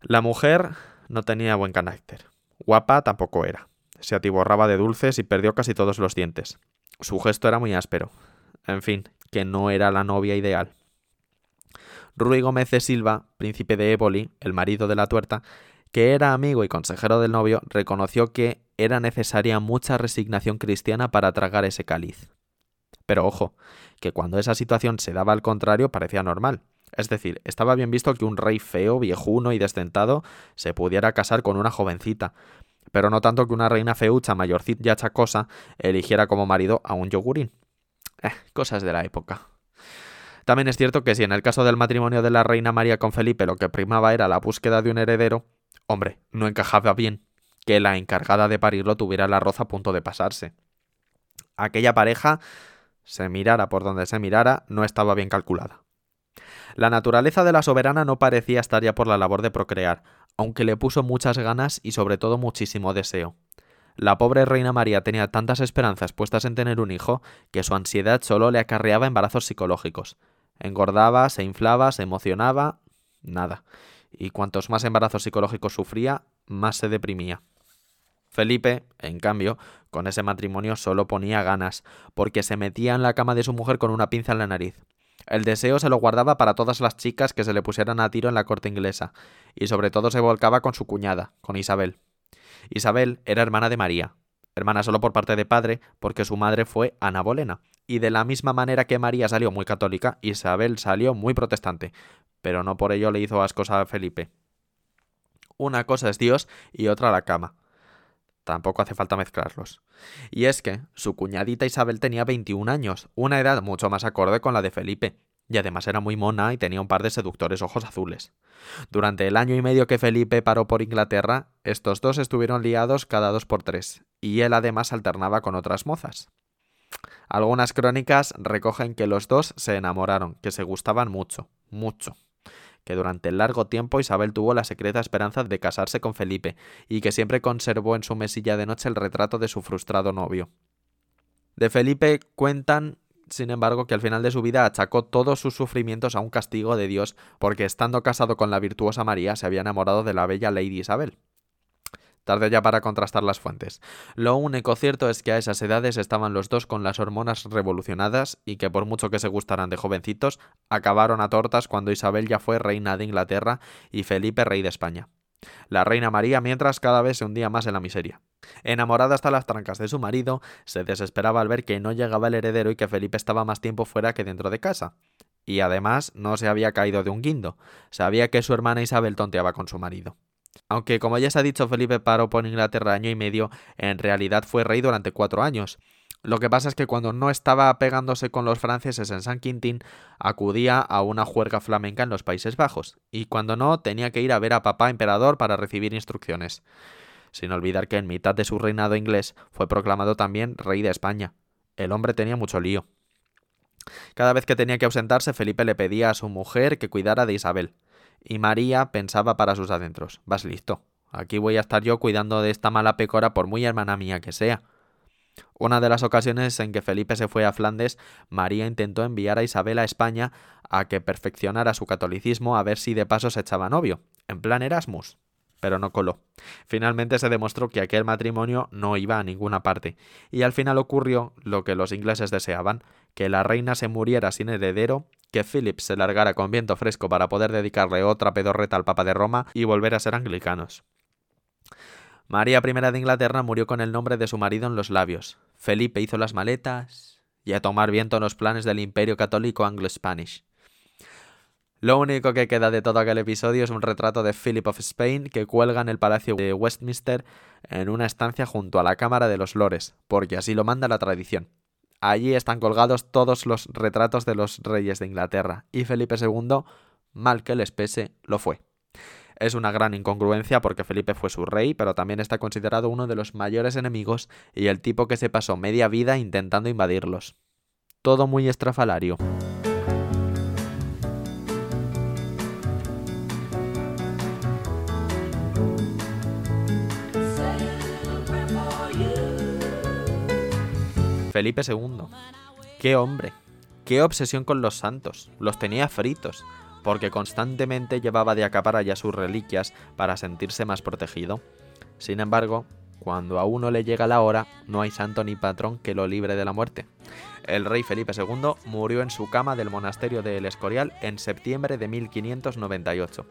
La 0.02 0.22
mujer 0.22 0.69
no 1.08 1.24
tenía 1.24 1.56
buen 1.56 1.74
carácter. 1.74 2.26
Guapa 2.60 3.02
tampoco 3.02 3.45
era. 3.45 3.67
Se 4.00 4.15
atiborraba 4.15 4.67
de 4.67 4.78
dulces 4.78 5.19
y 5.19 5.24
perdió 5.24 5.56
casi 5.56 5.74
todos 5.74 6.00
los 6.00 6.15
dientes. 6.15 6.60
Su 7.00 7.19
gesto 7.19 7.48
era 7.48 7.60
muy 7.60 7.74
áspero. 7.74 8.12
En 8.65 8.82
fin, 8.82 9.10
que 9.32 9.45
no 9.45 9.72
era 9.72 9.91
la 9.91 10.04
novia 10.04 10.36
ideal. 10.36 10.74
Rui 12.15 12.41
Gómez 12.41 12.69
de 12.72 12.82
Silva, 12.82 13.26
príncipe 13.38 13.78
de 13.78 13.93
Éboli, 13.93 14.30
el 14.41 14.54
marido 14.54 14.88
de 14.88 14.95
la 14.95 15.08
tuerta, 15.08 15.41
que 15.91 16.13
era 16.13 16.34
amigo 16.34 16.63
y 16.63 16.67
consejero 16.67 17.19
del 17.19 17.32
novio, 17.32 17.62
reconoció 17.65 18.32
que 18.32 18.62
era 18.78 19.00
necesaria 19.00 19.60
mucha 19.60 19.98
resignación 19.98 20.58
cristiana 20.58 21.12
para 21.12 21.32
tragar 21.32 21.65
ese 21.65 21.86
cáliz. 21.86 22.30
Pero 23.06 23.26
ojo, 23.26 23.56
que 24.00 24.12
cuando 24.12 24.38
esa 24.38 24.54
situación 24.54 25.00
se 25.00 25.13
daba 25.13 25.34
al 25.34 25.41
contrario 25.41 25.91
parecía 25.91 26.22
normal. 26.22 26.62
Es 26.95 27.10
decir, 27.10 27.41
estaba 27.43 27.75
bien 27.75 27.91
visto 27.91 28.13
que 28.13 28.25
un 28.25 28.38
rey 28.38 28.60
feo, 28.60 28.99
viejuno 28.99 29.52
y 29.52 29.60
desdentado 29.60 30.23
se 30.56 30.73
pudiera 30.73 31.13
casar 31.13 31.43
con 31.43 31.58
una 31.58 31.71
jovencita. 31.71 32.34
pero 32.91 33.12
no 33.12 33.21
tanto 33.21 33.47
que 33.47 33.54
una 33.54 33.69
reina 33.69 33.93
feucha, 33.93 34.34
mayorcita 34.34 34.82
y 34.84 34.89
achacosa, 34.89 35.47
eligiera 35.78 36.25
como 36.25 36.47
marido 36.47 36.82
a 36.84 36.95
un 36.95 37.10
yogurín. 37.10 37.52
Eh, 38.23 38.32
cosas 38.54 38.82
de 38.82 38.91
la 38.91 39.04
época. 39.04 39.41
También 40.45 40.67
es 40.67 40.78
cierto 40.78 41.04
que 41.04 41.13
si 41.13 41.23
en 41.23 41.32
el 41.32 41.43
caso 41.43 41.63
del 41.63 41.78
matrimonio 41.78 42.23
de 42.23 42.32
la 42.32 42.41
reina 42.43 42.71
María 42.71 42.97
con 42.97 43.12
Felipe 43.12 43.45
lo 43.45 43.56
que 43.56 43.69
primaba 43.69 44.15
era 44.15 44.28
la 44.28 44.39
búsqueda 44.39 44.82
de 44.82 44.89
un 44.89 44.97
heredero, 44.97 45.45
hombre, 45.86 46.17
no 46.32 46.47
encajaba 46.47 46.93
bien 46.95 47.23
que 47.65 47.80
la 47.80 47.97
encargada 47.97 48.47
de 48.47 48.58
parirlo 48.58 48.97
tuviera 48.97 49.25
el 49.25 49.34
arroz 49.34 49.60
a 49.60 49.67
punto 49.67 49.93
de 49.93 50.02
pasarse. 50.02 50.54
Aquella 51.56 51.93
pareja, 51.93 52.39
se 53.04 53.30
mirara 53.30 53.69
por 53.69 53.84
donde 53.84 54.06
se 54.06 54.17
mirara, 54.17 54.65
no 54.69 54.84
estaba 54.84 55.13
bien 55.13 55.30
calculada. 55.30 55.84
La 56.80 56.89
naturaleza 56.89 57.44
de 57.44 57.52
la 57.52 57.62
soberana 57.62 58.06
no 58.06 58.20
parecía 58.20 58.62
estar 58.62 58.82
ya 58.82 58.96
por 58.96 59.06
la 59.06 59.18
labor 59.18 59.42
de 59.42 59.52
procrear, 59.52 60.02
aunque 60.38 60.63
le 60.63 60.78
puso 60.78 61.04
muchas 61.04 61.38
ganas 61.38 61.82
y 61.84 61.92
sobre 61.92 62.18
todo 62.18 62.38
muchísimo 62.38 62.94
deseo. 62.94 63.36
La 63.98 64.18
pobre 64.18 64.46
reina 64.46 64.72
María 64.72 65.04
tenía 65.04 65.28
tantas 65.30 65.60
esperanzas 65.60 66.13
puestas 66.13 66.46
en 66.46 66.56
tener 66.56 66.80
un 66.80 66.92
hijo 66.92 67.22
que 67.52 67.63
su 67.63 67.76
ansiedad 67.76 68.22
solo 68.22 68.50
le 68.50 68.60
acarreaba 68.60 69.08
embarazos 69.08 69.46
psicológicos. 69.46 70.15
Engordaba, 70.58 71.30
se 71.30 71.44
inflaba, 71.44 71.92
se 71.92 72.04
emocionaba, 72.04 72.80
nada. 73.22 73.65
Y 74.10 74.30
cuantos 74.30 74.70
más 74.70 74.86
embarazos 74.86 75.24
psicológicos 75.24 75.74
sufría, 75.74 76.24
más 76.46 76.78
se 76.78 76.88
deprimía. 76.88 77.42
Felipe, 78.30 78.86
en 79.00 79.20
cambio, 79.20 79.58
con 79.89 80.08
ese 80.08 80.24
matrimonio 80.24 80.78
solo 80.78 81.10
ponía 81.10 81.44
ganas, 81.44 81.84
porque 82.13 82.42
se 82.42 82.56
metía 82.56 82.96
en 82.96 83.02
la 83.02 83.15
cama 83.15 83.36
de 83.36 83.44
su 83.44 83.52
mujer 83.52 83.80
con 83.80 83.92
una 83.92 84.10
pinza 84.10 84.32
en 84.32 84.38
la 84.38 84.48
nariz. 84.48 84.76
El 85.27 85.43
deseo 85.43 85.79
se 85.79 85.89
lo 85.89 85.97
guardaba 85.97 86.38
para 86.38 86.55
todas 86.55 86.82
las 86.82 86.97
chicas 86.97 87.34
que 87.34 87.43
se 87.43 87.53
le 87.53 87.62
pusieran 87.62 87.99
a 87.99 88.10
tiro 88.10 88.29
en 88.29 88.36
la 88.36 88.45
corte 88.45 88.69
inglesa, 88.69 89.13
y 89.55 89.67
sobre 89.67 89.91
todo 89.91 90.12
se 90.12 90.19
volcaba 90.19 90.62
con 90.62 90.73
su 90.73 90.86
cuñada, 90.86 91.34
con 91.41 91.55
Isabel. 91.55 91.99
Isabel 92.69 93.19
era 93.25 93.41
hermana 93.41 93.69
de 93.69 93.77
María, 93.77 94.15
hermana 94.55 94.84
solo 94.84 94.99
por 94.99 95.13
parte 95.13 95.36
de 95.36 95.45
padre, 95.45 95.82
porque 95.99 96.25
su 96.25 96.38
madre 96.38 96.65
fue 96.65 96.95
Ana 96.99 97.21
Bolena, 97.21 97.62
y 97.88 97.99
de 97.99 98.12
la 98.12 98.23
misma 98.23 98.53
manera 98.53 98.86
que 98.86 98.99
María 98.99 99.27
salió 99.29 99.51
muy 99.51 99.65
católica, 99.65 100.19
Isabel 100.21 100.77
salió 100.77 101.13
muy 101.13 101.34
protestante, 101.34 101.93
pero 102.41 102.63
no 102.63 102.77
por 102.77 102.91
ello 102.91 103.12
le 103.12 103.19
hizo 103.19 103.41
ascos 103.41 103.69
a 103.69 103.86
Felipe. 103.86 104.29
Una 105.58 105.86
cosa 105.86 106.10
es 106.10 106.17
Dios 106.17 106.47
y 106.71 106.88
otra 106.88 107.12
la 107.12 107.23
cama. 107.23 107.53
Tampoco 108.49 108.81
hace 108.81 108.95
falta 108.95 109.15
mezclarlos. 109.15 109.79
Y 110.31 110.45
es 110.45 110.63
que 110.63 110.81
su 110.95 111.15
cuñadita 111.15 111.67
Isabel 111.67 111.99
tenía 111.99 112.25
21 112.25 112.71
años, 112.71 113.07
una 113.13 113.39
edad 113.39 113.62
mucho 113.62 113.91
más 113.91 114.03
acorde 114.03 114.41
con 114.41 114.55
la 114.55 114.63
de 114.63 114.71
Felipe, 114.71 115.19
y 115.47 115.59
además 115.59 115.85
era 115.85 115.99
muy 115.99 116.15
mona 116.15 116.51
y 116.51 116.57
tenía 116.57 116.81
un 116.81 116.88
par 116.88 117.03
de 117.03 117.12
seductores 117.12 117.62
ojos 117.62 117.85
azules. 117.85 118.33
Durante 118.89 119.27
el 119.27 119.38
año 119.38 119.53
y 119.53 119.62
medio 119.62 119.85
que 119.85 119.99
Felipe 119.99 120.41
paró 120.41 120.67
por 120.67 120.81
Inglaterra, 120.81 121.49
estos 121.63 122.01
dos 122.01 122.17
estuvieron 122.17 122.63
liados 122.63 123.05
cada 123.05 123.29
dos 123.29 123.45
por 123.45 123.62
tres, 123.62 124.03
y 124.19 124.41
él 124.41 124.53
además 124.53 124.93
alternaba 124.93 125.41
con 125.41 125.53
otras 125.53 125.85
mozas. 125.85 126.29
Algunas 127.27 127.73
crónicas 127.73 128.33
recogen 128.35 128.95
que 128.95 129.05
los 129.05 129.27
dos 129.27 129.53
se 129.57 129.75
enamoraron, 129.75 130.39
que 130.41 130.49
se 130.49 130.63
gustaban 130.63 131.12
mucho, 131.12 131.49
mucho 131.69 132.17
que 132.89 132.95
durante 132.95 133.32
largo 133.32 133.67
tiempo 133.67 133.99
Isabel 133.99 134.34
tuvo 134.34 134.56
la 134.56 134.63
secreta 134.63 134.99
esperanza 134.99 135.43
de 135.43 135.60
casarse 135.60 136.02
con 136.02 136.15
Felipe, 136.15 136.56
y 136.88 137.02
que 137.02 137.12
siempre 137.12 137.39
conservó 137.39 137.95
en 137.95 138.02
su 138.02 138.15
mesilla 138.15 138.58
de 138.58 138.65
noche 138.65 138.89
el 138.89 138.95
retrato 138.95 139.38
de 139.38 139.47
su 139.47 139.62
frustrado 139.62 140.12
novio. 140.12 140.49
De 141.56 141.69
Felipe 141.69 142.19
cuentan, 142.34 142.97
sin 143.30 143.52
embargo, 143.52 143.86
que 143.86 143.93
al 143.93 144.02
final 144.02 144.23
de 144.23 144.32
su 144.32 144.41
vida 144.41 144.65
achacó 144.65 145.06
todos 145.06 145.39
sus 145.39 145.54
sufrimientos 145.54 146.15
a 146.15 146.19
un 146.19 146.32
castigo 146.32 146.75
de 146.78 146.88
Dios, 146.88 147.15
porque 147.38 147.63
estando 147.63 148.02
casado 148.02 148.38
con 148.38 148.49
la 148.49 148.60
virtuosa 148.60 149.04
María 149.04 149.36
se 149.36 149.45
había 149.45 149.62
enamorado 149.62 150.04
de 150.04 150.15
la 150.15 150.25
bella 150.25 150.49
Lady 150.49 150.80
Isabel. 150.80 151.19
Tarde 152.23 152.49
ya 152.49 152.62
para 152.62 152.82
contrastar 152.82 153.23
las 153.23 153.39
fuentes. 153.39 153.82
Lo 154.15 154.36
único 154.36 154.75
cierto 154.75 155.10
es 155.10 155.23
que 155.23 155.32
a 155.32 155.38
esas 155.38 155.62
edades 155.62 155.97
estaban 155.97 156.34
los 156.34 156.49
dos 156.49 156.67
con 156.67 156.84
las 156.84 156.99
hormonas 156.99 157.45
revolucionadas 157.45 158.38
y 158.45 158.58
que 158.58 158.69
por 158.69 158.86
mucho 158.86 159.10
que 159.10 159.19
se 159.19 159.27
gustaran 159.27 159.69
de 159.69 159.77
jovencitos, 159.77 160.39
acabaron 160.69 161.21
a 161.21 161.29
tortas 161.29 161.67
cuando 161.67 161.91
Isabel 161.91 162.27
ya 162.27 162.39
fue 162.39 162.60
reina 162.60 162.97
de 162.97 163.05
Inglaterra 163.05 163.60
y 163.91 164.03
Felipe 164.03 164.45
rey 164.45 164.62
de 164.62 164.69
España. 164.69 165.10
La 165.69 165.84
reina 165.84 166.12
María 166.12 166.41
mientras 166.41 166.79
cada 166.79 167.01
vez 167.01 167.17
se 167.17 167.25
hundía 167.25 167.49
más 167.49 167.65
en 167.65 167.73
la 167.73 167.79
miseria. 167.79 168.21
Enamorada 168.63 169.15
hasta 169.15 169.32
las 169.32 169.45
trancas 169.45 169.77
de 169.77 169.88
su 169.88 169.99
marido, 169.99 170.41
se 170.65 170.84
desesperaba 170.84 171.41
al 171.41 171.47
ver 171.47 171.65
que 171.65 171.79
no 171.79 171.91
llegaba 171.91 172.27
el 172.27 172.34
heredero 172.34 172.71
y 172.71 172.75
que 172.75 172.88
Felipe 172.88 173.17
estaba 173.17 173.45
más 173.45 173.62
tiempo 173.62 173.86
fuera 173.86 174.13
que 174.13 174.23
dentro 174.23 174.49
de 174.49 174.60
casa. 174.60 174.95
Y 175.45 175.62
además 175.62 176.12
no 176.13 176.38
se 176.38 176.47
había 176.47 176.73
caído 176.73 177.03
de 177.03 177.10
un 177.10 177.21
guindo, 177.21 177.58
sabía 177.89 178.29
que 178.29 178.41
su 178.41 178.53
hermana 178.53 178.82
Isabel 178.82 179.15
tonteaba 179.15 179.53
con 179.53 179.67
su 179.67 179.79
marido. 179.79 180.17
Aunque, 180.69 180.99
como 180.99 181.17
ya 181.17 181.32
se 181.32 181.39
ha 181.39 181.43
dicho, 181.43 181.67
Felipe 181.67 181.99
paró 181.99 182.29
por 182.29 182.45
Inglaterra 182.45 182.93
año 182.93 183.10
y 183.10 183.15
medio, 183.15 183.49
en 183.77 183.97
realidad 183.97 184.43
fue 184.47 184.63
rey 184.63 184.82
durante 184.82 185.12
cuatro 185.12 185.41
años. 185.41 185.79
Lo 186.21 186.38
que 186.38 186.49
pasa 186.49 186.69
es 186.69 186.75
que 186.75 186.86
cuando 186.86 187.12
no 187.12 187.29
estaba 187.29 187.77
pegándose 187.79 188.29
con 188.29 188.45
los 188.45 188.60
franceses 188.60 189.10
en 189.10 189.21
San 189.21 189.39
Quintín, 189.39 189.79
acudía 190.19 190.79
a 190.79 191.01
una 191.01 191.25
juerga 191.25 191.60
flamenca 191.60 192.03
en 192.03 192.10
los 192.10 192.23
Países 192.23 192.55
Bajos, 192.55 192.97
y 193.10 193.25
cuando 193.25 193.55
no, 193.55 193.79
tenía 193.79 194.12
que 194.12 194.21
ir 194.21 194.32
a 194.32 194.39
ver 194.39 194.53
a 194.53 194.62
papá 194.62 194.89
emperador 194.89 195.38
para 195.38 195.58
recibir 195.58 195.93
instrucciones. 195.93 196.62
Sin 197.32 197.51
olvidar 197.51 197.88
que 197.88 197.97
en 197.97 198.08
mitad 198.08 198.36
de 198.36 198.45
su 198.45 198.60
reinado 198.60 198.95
inglés 198.95 199.34
fue 199.51 199.67
proclamado 199.67 200.15
también 200.15 200.55
rey 200.58 200.82
de 200.82 200.89
España. 200.89 201.34
El 201.77 201.93
hombre 201.93 202.13
tenía 202.13 202.36
mucho 202.36 202.60
lío. 202.60 202.86
Cada 204.13 204.34
vez 204.34 204.45
que 204.45 204.55
tenía 204.55 204.77
que 204.77 204.86
ausentarse, 204.86 205.34
Felipe 205.34 205.63
le 205.63 205.75
pedía 205.75 206.10
a 206.10 206.15
su 206.15 206.27
mujer 206.27 206.77
que 206.77 206.89
cuidara 206.89 207.25
de 207.25 207.34
Isabel. 207.34 207.73
Y 208.23 208.39
María 208.39 208.91
pensaba 208.91 209.38
para 209.38 209.55
sus 209.55 209.71
adentros, 209.71 210.21
vas 210.25 210.45
listo, 210.45 210.82
aquí 211.12 211.38
voy 211.38 211.58
a 211.58 211.62
estar 211.62 211.84
yo 211.84 211.99
cuidando 211.99 212.41
de 212.41 212.49
esta 212.49 212.69
mala 212.69 212.97
pecora 212.97 213.34
por 213.34 213.47
muy 213.47 213.65
hermana 213.65 213.97
mía 213.97 214.19
que 214.19 214.32
sea. 214.32 214.62
Una 215.58 215.79
de 215.79 215.89
las 215.89 216.03
ocasiones 216.03 216.60
en 216.60 216.71
que 216.71 216.82
Felipe 216.82 217.15
se 217.15 217.27
fue 217.27 217.45
a 217.45 217.53
Flandes, 217.53 217.97
María 218.29 218.67
intentó 218.67 219.03
enviar 219.03 219.39
a 219.39 219.43
Isabel 219.43 219.79
a 219.79 219.84
España 219.84 220.34
a 220.69 220.88
que 220.88 221.01
perfeccionara 221.01 221.73
su 221.73 221.86
catolicismo 221.86 222.58
a 222.58 222.63
ver 222.63 222.77
si 222.77 222.93
de 222.93 223.05
paso 223.05 223.29
se 223.29 223.39
echaba 223.39 223.69
novio, 223.69 224.01
en 224.27 224.41
plan 224.41 224.62
Erasmus 224.62 225.17
pero 225.60 225.79
no 225.79 225.91
coló. 225.91 226.19
Finalmente 226.67 227.19
se 227.19 227.29
demostró 227.29 227.69
que 227.69 227.82
aquel 227.82 228.05
matrimonio 228.05 228.69
no 228.71 228.97
iba 228.97 229.19
a 229.19 229.23
ninguna 229.23 229.63
parte, 229.63 229.97
y 230.32 230.43
al 230.43 230.53
final 230.53 230.77
ocurrió 230.77 231.34
lo 231.43 231.63
que 231.63 231.75
los 231.75 231.91
ingleses 231.91 232.32
deseaban, 232.32 232.84
que 233.13 233.29
la 233.29 233.43
reina 233.43 233.75
se 233.75 233.88
muriera 233.88 234.32
sin 234.32 234.49
heredero, 234.49 235.08
que 235.32 235.44
Philip 235.44 235.80
se 235.80 235.96
largara 235.96 236.34
con 236.34 236.52
viento 236.52 236.76
fresco 236.76 237.10
para 237.10 237.30
poder 237.30 237.52
dedicarle 237.52 238.04
otra 238.04 238.34
pedorreta 238.34 238.76
al 238.76 238.86
Papa 238.86 239.04
de 239.04 239.13
Roma 239.13 239.48
y 239.54 239.63
volver 239.63 239.96
a 239.96 240.00
ser 240.00 240.15
anglicanos. 240.15 240.84
María 242.28 242.62
I 242.63 242.92
de 242.92 243.00
Inglaterra 243.00 243.42
murió 243.42 243.65
con 243.65 243.82
el 243.82 243.92
nombre 243.92 244.18
de 244.18 244.28
su 244.28 244.38
marido 244.38 244.68
en 244.68 244.76
los 244.76 244.89
labios. 244.89 245.39
Felipe 245.56 246.00
hizo 246.02 246.18
las 246.18 246.34
maletas 246.34 247.22
y 247.44 247.54
a 247.54 247.62
tomar 247.62 247.89
viento 247.89 248.18
en 248.18 248.24
los 248.24 248.36
planes 248.36 248.65
del 248.65 248.80
imperio 248.80 249.18
católico 249.18 249.65
anglo-spanish. 249.65 250.44
Lo 251.82 251.98
único 251.98 252.34
que 252.34 252.48
queda 252.48 252.72
de 252.72 252.82
todo 252.82 253.00
aquel 253.00 253.18
episodio 253.20 253.63
es 253.63 253.70
un 253.70 253.82
retrato 253.82 254.22
de 254.22 254.34
Philip 254.34 254.68
of 254.68 254.80
Spain 254.80 255.24
que 255.30 255.46
cuelga 255.46 255.80
en 255.80 255.89
el 255.89 255.98
Palacio 255.98 256.36
de 256.36 256.54
Westminster 256.54 257.24
en 257.70 257.89
una 257.89 258.06
estancia 258.06 258.46
junto 258.46 258.80
a 258.80 258.84
la 258.84 258.98
Cámara 258.98 259.30
de 259.30 259.38
los 259.38 259.56
Lores, 259.56 259.96
porque 260.08 260.36
así 260.36 260.54
lo 260.54 260.65
manda 260.65 260.89
la 260.89 261.00
tradición. 261.00 261.48
Allí 262.01 262.33
están 262.33 262.59
colgados 262.59 263.12
todos 263.12 263.45
los 263.45 263.65
retratos 263.67 264.25
de 264.25 264.35
los 264.35 264.59
reyes 264.59 264.99
de 264.99 265.07
Inglaterra, 265.07 265.65
y 265.71 265.85
Felipe 265.85 266.15
II, 266.19 266.63
mal 267.13 267.43
que 267.43 267.55
les 267.55 267.71
pese, 267.71 268.12
lo 268.23 268.39
fue. 268.39 268.62
Es 269.38 269.54
una 269.54 269.71
gran 269.71 269.93
incongruencia 269.93 270.62
porque 270.62 270.83
Felipe 270.83 271.15
fue 271.15 271.29
su 271.29 271.45
rey, 271.45 271.73
pero 271.73 271.95
también 271.95 272.19
está 272.19 272.37
considerado 272.37 272.89
uno 272.89 273.08
de 273.08 273.15
los 273.15 273.35
mayores 273.35 273.77
enemigos 273.77 274.29
y 274.54 274.67
el 274.67 274.81
tipo 274.81 275.08
que 275.08 275.17
se 275.17 275.29
pasó 275.29 275.56
media 275.56 275.87
vida 275.87 276.17
intentando 276.17 276.67
invadirlos. 276.67 277.35
Todo 278.02 278.27
muy 278.27 278.50
estrafalario. 278.50 279.17
Felipe 291.40 291.62
II. 291.65 292.02
¡Qué 292.81 292.98
hombre! 292.98 293.31
¡Qué 293.85 294.02
obsesión 294.02 294.44
con 294.44 294.62
los 294.62 294.75
santos! 294.75 295.31
Los 295.40 295.58
tenía 295.58 295.87
fritos, 295.87 296.44
porque 296.83 297.12
constantemente 297.12 298.02
llevaba 298.02 298.35
de 298.35 298.44
acapar 298.44 298.75
allá 298.75 298.98
sus 298.98 299.15
reliquias 299.15 299.73
para 299.96 300.17
sentirse 300.17 300.65
más 300.65 300.81
protegido. 300.81 301.40
Sin 301.98 302.19
embargo, 302.19 302.65
cuando 303.00 303.40
a 303.40 303.46
uno 303.46 303.71
le 303.71 303.85
llega 303.85 304.06
la 304.06 304.19
hora, 304.19 304.48
no 304.67 304.81
hay 304.81 304.92
santo 304.92 305.23
ni 305.23 305.37
patrón 305.37 305.79
que 305.79 305.96
lo 305.96 306.10
libre 306.10 306.35
de 306.35 306.44
la 306.44 306.52
muerte. 306.52 306.87
El 307.46 307.63
rey 307.63 307.83
Felipe 307.83 308.12
II 308.13 308.56
murió 308.65 309.02
en 309.02 309.10
su 309.10 309.29
cama 309.29 309.56
del 309.56 309.69
monasterio 309.69 310.21
de 310.21 310.35
El 310.35 310.46
Escorial 310.46 310.92
en 311.02 311.19
septiembre 311.19 311.77
de 311.77 311.87
1598. 311.87 313.25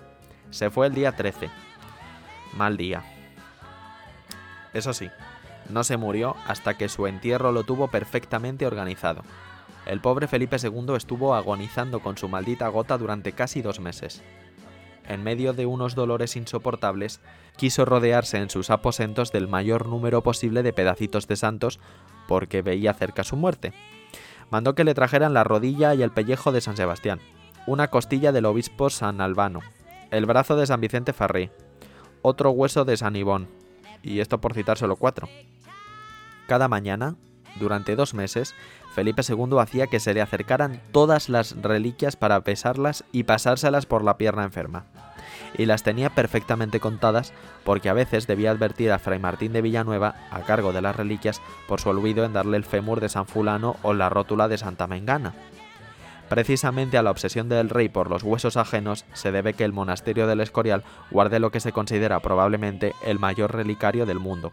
Se 0.49 0.71
fue 0.71 0.87
el 0.87 0.95
día 0.95 1.13
13. 1.13 1.51
Mal 2.57 2.79
día. 2.79 3.05
Eso 4.73 4.95
sí, 4.95 5.11
no 5.69 5.85
se 5.85 5.97
murió 5.97 6.37
hasta 6.47 6.77
que 6.77 6.89
su 6.89 7.07
entierro 7.07 7.53
lo 7.53 7.65
tuvo 7.65 7.89
perfectamente 7.89 8.67
organizado. 8.67 9.23
El 9.87 10.01
pobre 10.01 10.29
Felipe 10.29 10.57
II 10.63 10.95
estuvo 10.97 11.35
agonizando 11.35 12.01
con 12.01 12.19
su 12.19 12.29
maldita 12.29 12.69
gota 12.69 12.99
durante 12.99 13.33
casi 13.33 13.63
dos 13.63 13.81
meses. 13.81 14.23
en 15.07 15.23
medio 15.23 15.55
de 15.55 15.65
unos 15.65 15.95
dolores 15.95 16.37
insoportables, 16.37 17.21
quiso 17.57 17.87
rodearse 17.87 18.37
en 18.37 18.51
sus 18.51 18.69
aposentos 18.69 19.33
del 19.33 19.49
mayor 19.49 19.87
número 19.87 20.23
posible 20.23 20.63
de 20.63 20.75
pedacitos 20.75 21.27
de 21.27 21.37
santos 21.37 21.81
porque 22.29 22.61
veía 22.61 22.93
cerca 22.93 23.25
su 23.25 23.35
muerte. 23.35 23.73
Mandó 24.51 24.75
que 24.75 24.85
le 24.85 24.93
trajeran 24.93 25.33
la 25.33 25.45
rodilla 25.45 25.95
y 25.95 26.03
el 26.03 26.11
pellejo 26.11 26.53
de 26.53 26.61
San 26.61 26.77
Sebastián, 26.77 27.21
una 27.67 27.89
costilla 27.89 28.33
del 28.33 28.45
obispo 28.45 28.91
San 28.91 29.23
Albano, 29.23 29.61
el 30.11 30.27
brazo 30.27 30.57
de 30.57 30.67
San 30.67 30.81
Vicente 30.83 31.15
Farré, 31.15 31.51
otro 32.21 32.51
hueso 32.51 32.85
de 32.85 32.97
San 32.99 33.17
Ibón, 33.17 33.49
y 34.03 34.21
esto 34.21 34.41
por 34.41 34.55
citar 34.55 34.79
solo 34.79 34.97
cuatro. 34.97 35.29
Cada 36.49 36.67
mañana, 36.67 37.15
durante 37.61 37.95
dos 37.95 38.15
meses, 38.15 38.55
Felipe 38.95 39.21
II 39.29 39.59
hacía 39.61 39.87
que 39.87 40.01
se 40.01 40.15
le 40.15 40.23
acercaran 40.23 40.81
todas 40.93 41.29
las 41.29 41.55
reliquias 41.61 42.17
para 42.17 42.41
pesarlas 42.41 43.05
y 43.13 43.25
pasárselas 43.25 43.85
por 43.85 44.03
la 44.03 44.17
pierna 44.17 44.45
enferma. 44.45 44.87
Y 45.59 45.67
las 45.67 45.83
tenía 45.83 46.09
perfectamente 46.09 46.81
contadas 46.81 47.35
porque 47.65 47.91
a 47.91 47.93
veces 47.93 48.27
debía 48.27 48.51
advertir 48.51 48.93
a 48.93 48.99
Fray 48.99 49.19
Martín 49.19 49.53
de 49.53 49.61
Villanueva, 49.61 50.15
a 50.31 50.41
cargo 50.41 50.73
de 50.73 50.81
las 50.81 50.97
reliquias, 50.97 51.43
por 51.69 51.83
su 51.83 51.91
olvido 51.91 52.25
en 52.25 52.33
darle 52.33 52.57
el 52.57 52.65
fémur 52.65 53.03
de 53.03 53.11
San 53.11 53.27
Fulano 53.27 53.77
o 53.83 53.93
la 53.93 54.09
rótula 54.09 54.49
de 54.49 54.57
Santa 54.57 54.87
Mengana. 54.87 55.35
Precisamente 56.31 56.97
a 56.97 57.03
la 57.03 57.11
obsesión 57.11 57.51
del 57.51 57.69
rey 57.69 57.91
por 57.91 58.09
los 58.09 58.23
huesos 58.23 58.57
ajenos 58.57 59.05
se 59.13 59.33
debe 59.33 59.53
que 59.53 59.65
el 59.65 59.75
monasterio 59.75 60.27
del 60.27 60.41
Escorial 60.41 60.83
guarde 61.11 61.41
lo 61.41 61.51
que 61.51 61.61
se 61.61 61.73
considera 61.73 62.21
probablemente 62.21 62.95
el 63.05 63.19
mayor 63.19 63.55
relicario 63.55 64.07
del 64.07 64.19
mundo, 64.19 64.53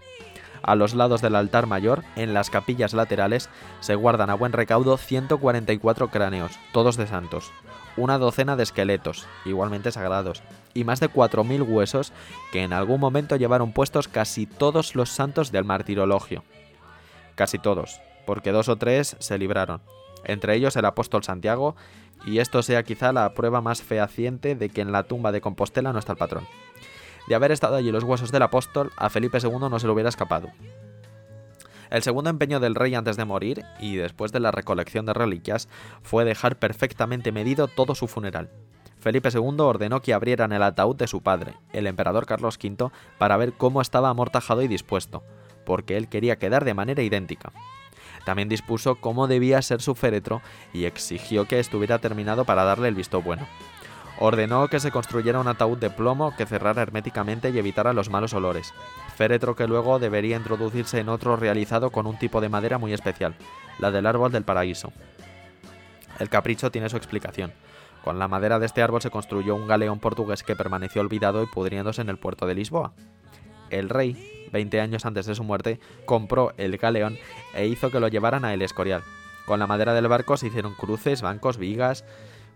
a 0.66 0.76
los 0.76 0.96
lados 0.96 1.22
del 1.22 1.36
altar 1.36 1.68
mayor, 1.68 2.04
en 2.16 2.34
las 2.34 2.50
capillas 2.50 2.94
laterales, 2.94 3.50
se 3.82 3.96
guardan 3.96 4.32
a 4.32 4.34
buen 4.34 4.52
recaudo 4.52 4.98
144 4.98 6.10
cráneos, 6.10 6.52
todos 6.74 6.98
de 6.98 7.06
santos, 7.06 7.52
una 7.98 8.18
docena 8.18 8.56
de 8.56 8.64
esqueletos, 8.64 9.28
igualmente 9.46 9.92
sagrados, 9.92 10.42
y 10.74 10.84
más 10.84 11.00
de 11.00 11.10
4.000 11.10 11.68
huesos 11.68 12.14
que 12.52 12.64
en 12.64 12.74
algún 12.74 13.00
momento 13.00 13.36
llevaron 13.36 13.74
puestos 13.74 14.08
casi 14.08 14.48
todos 14.48 14.96
los 14.96 15.10
santos 15.10 15.52
del 15.52 15.66
martirologio. 15.66 16.44
Casi 17.36 17.60
todos, 17.60 18.02
porque 18.26 18.52
dos 18.52 18.68
o 18.68 18.76
tres 18.76 19.16
se 19.20 19.38
libraron, 19.38 19.82
entre 20.24 20.56
ellos 20.56 20.76
el 20.76 20.86
apóstol 20.86 21.24
Santiago, 21.24 21.76
y 22.26 22.40
esto 22.40 22.64
sea 22.64 22.84
quizá 22.84 23.14
la 23.14 23.34
prueba 23.36 23.62
más 23.62 23.84
fehaciente 23.84 24.56
de 24.56 24.70
que 24.70 24.82
en 24.82 24.92
la 24.92 25.04
tumba 25.04 25.32
de 25.32 25.42
Compostela 25.42 25.94
no 25.94 26.00
está 26.00 26.14
el 26.14 26.18
patrón. 26.18 26.48
De 27.28 27.36
haber 27.36 27.52
estado 27.52 27.76
allí 27.76 27.92
los 27.92 28.04
huesos 28.04 28.32
del 28.32 28.44
apóstol, 28.44 28.92
a 28.98 29.10
Felipe 29.10 29.40
II 29.42 29.70
no 29.70 29.80
se 29.80 29.88
le 29.88 29.94
hubiera 29.94 30.10
escapado. 30.10 30.50
El 31.90 32.04
segundo 32.04 32.30
empeño 32.30 32.60
del 32.60 32.76
rey 32.76 32.94
antes 32.96 33.18
de 33.18 33.26
morir, 33.26 33.64
y 33.80 33.96
después 33.96 34.32
de 34.32 34.40
la 34.40 34.52
recolección 34.52 35.06
de 35.06 35.14
reliquias, 35.14 35.70
fue 36.02 36.26
dejar 36.26 36.58
perfectamente 36.58 37.32
medido 37.32 37.68
todo 37.68 37.96
su 37.96 38.08
funeral. 38.08 38.50
Felipe 38.98 39.30
II 39.32 39.60
ordenó 39.60 40.02
que 40.02 40.14
abrieran 40.14 40.52
el 40.52 40.64
ataúd 40.64 40.96
de 40.96 41.08
su 41.08 41.22
padre, 41.22 41.54
el 41.74 41.86
emperador 41.86 42.26
Carlos 42.26 42.58
V, 42.62 42.90
para 43.18 43.38
ver 43.38 43.54
cómo 43.54 43.82
estaba 43.82 44.10
amortajado 44.10 44.64
y 44.64 44.68
dispuesto, 44.68 45.24
porque 45.64 45.96
él 45.96 46.10
quería 46.10 46.38
quedar 46.38 46.66
de 46.66 46.74
manera 46.74 47.04
idéntica. 47.04 47.52
También 48.26 48.50
dispuso 48.50 48.96
cómo 48.96 49.28
debía 49.28 49.62
ser 49.62 49.82
su 49.82 49.94
féretro 49.94 50.42
y 50.74 50.86
exigió 50.86 51.46
que 51.46 51.60
estuviera 51.60 52.00
terminado 52.00 52.46
para 52.46 52.64
darle 52.64 52.88
el 52.88 52.96
visto 52.96 53.22
bueno. 53.22 53.48
Ordenó 54.18 54.68
que 54.70 54.80
se 54.80 54.92
construyera 54.92 55.40
un 55.40 55.48
ataúd 55.48 55.78
de 55.78 55.90
plomo 55.90 56.34
que 56.36 56.46
cerrara 56.46 56.82
herméticamente 56.82 57.50
y 57.50 57.58
evitara 57.58 57.92
los 57.92 58.10
malos 58.10 58.34
olores, 58.34 58.74
féretro 59.16 59.56
que 59.56 59.68
luego 59.68 60.00
debería 60.00 60.38
introducirse 60.38 61.00
en 61.00 61.10
otro 61.10 61.36
realizado 61.36 61.90
con 61.90 62.08
un 62.08 62.18
tipo 62.18 62.40
de 62.40 62.50
madera 62.50 62.78
muy 62.78 62.94
especial, 62.94 63.36
la 63.78 63.92
del 63.92 64.06
árbol 64.06 64.32
del 64.32 64.44
paraíso. 64.44 64.94
El 66.18 66.30
capricho 66.30 66.72
tiene 66.72 66.90
su 66.90 66.96
explicación. 66.96 67.52
Con 68.06 68.20
la 68.20 68.28
madera 68.28 68.60
de 68.60 68.68
este 68.68 68.82
árbol 68.82 69.02
se 69.02 69.10
construyó 69.10 69.56
un 69.56 69.68
galeón 69.68 70.00
portugués 70.00 70.44
que 70.44 70.56
permaneció 70.56 71.02
olvidado 71.02 71.44
y 71.44 71.48
pudriéndose 71.48 72.02
en 72.02 72.10
el 72.10 72.18
puerto 72.18 72.46
de 72.46 72.56
Lisboa. 72.56 72.94
El 73.70 73.90
rey, 73.90 74.48
20 74.54 74.80
años 74.80 75.06
antes 75.06 75.26
de 75.26 75.36
su 75.36 75.44
muerte, 75.44 75.80
compró 76.06 76.54
el 76.58 76.78
galeón 76.78 77.18
e 77.54 77.68
hizo 77.68 77.92
que 77.92 78.00
lo 78.00 78.08
llevaran 78.08 78.46
a 78.46 78.54
El 78.54 78.62
Escorial. 78.62 79.04
Con 79.46 79.60
la 79.60 79.68
madera 79.68 79.94
del 79.94 80.08
barco 80.08 80.38
se 80.38 80.48
hicieron 80.48 80.76
cruces, 80.76 81.22
bancos, 81.22 81.58
vigas, 81.58 82.06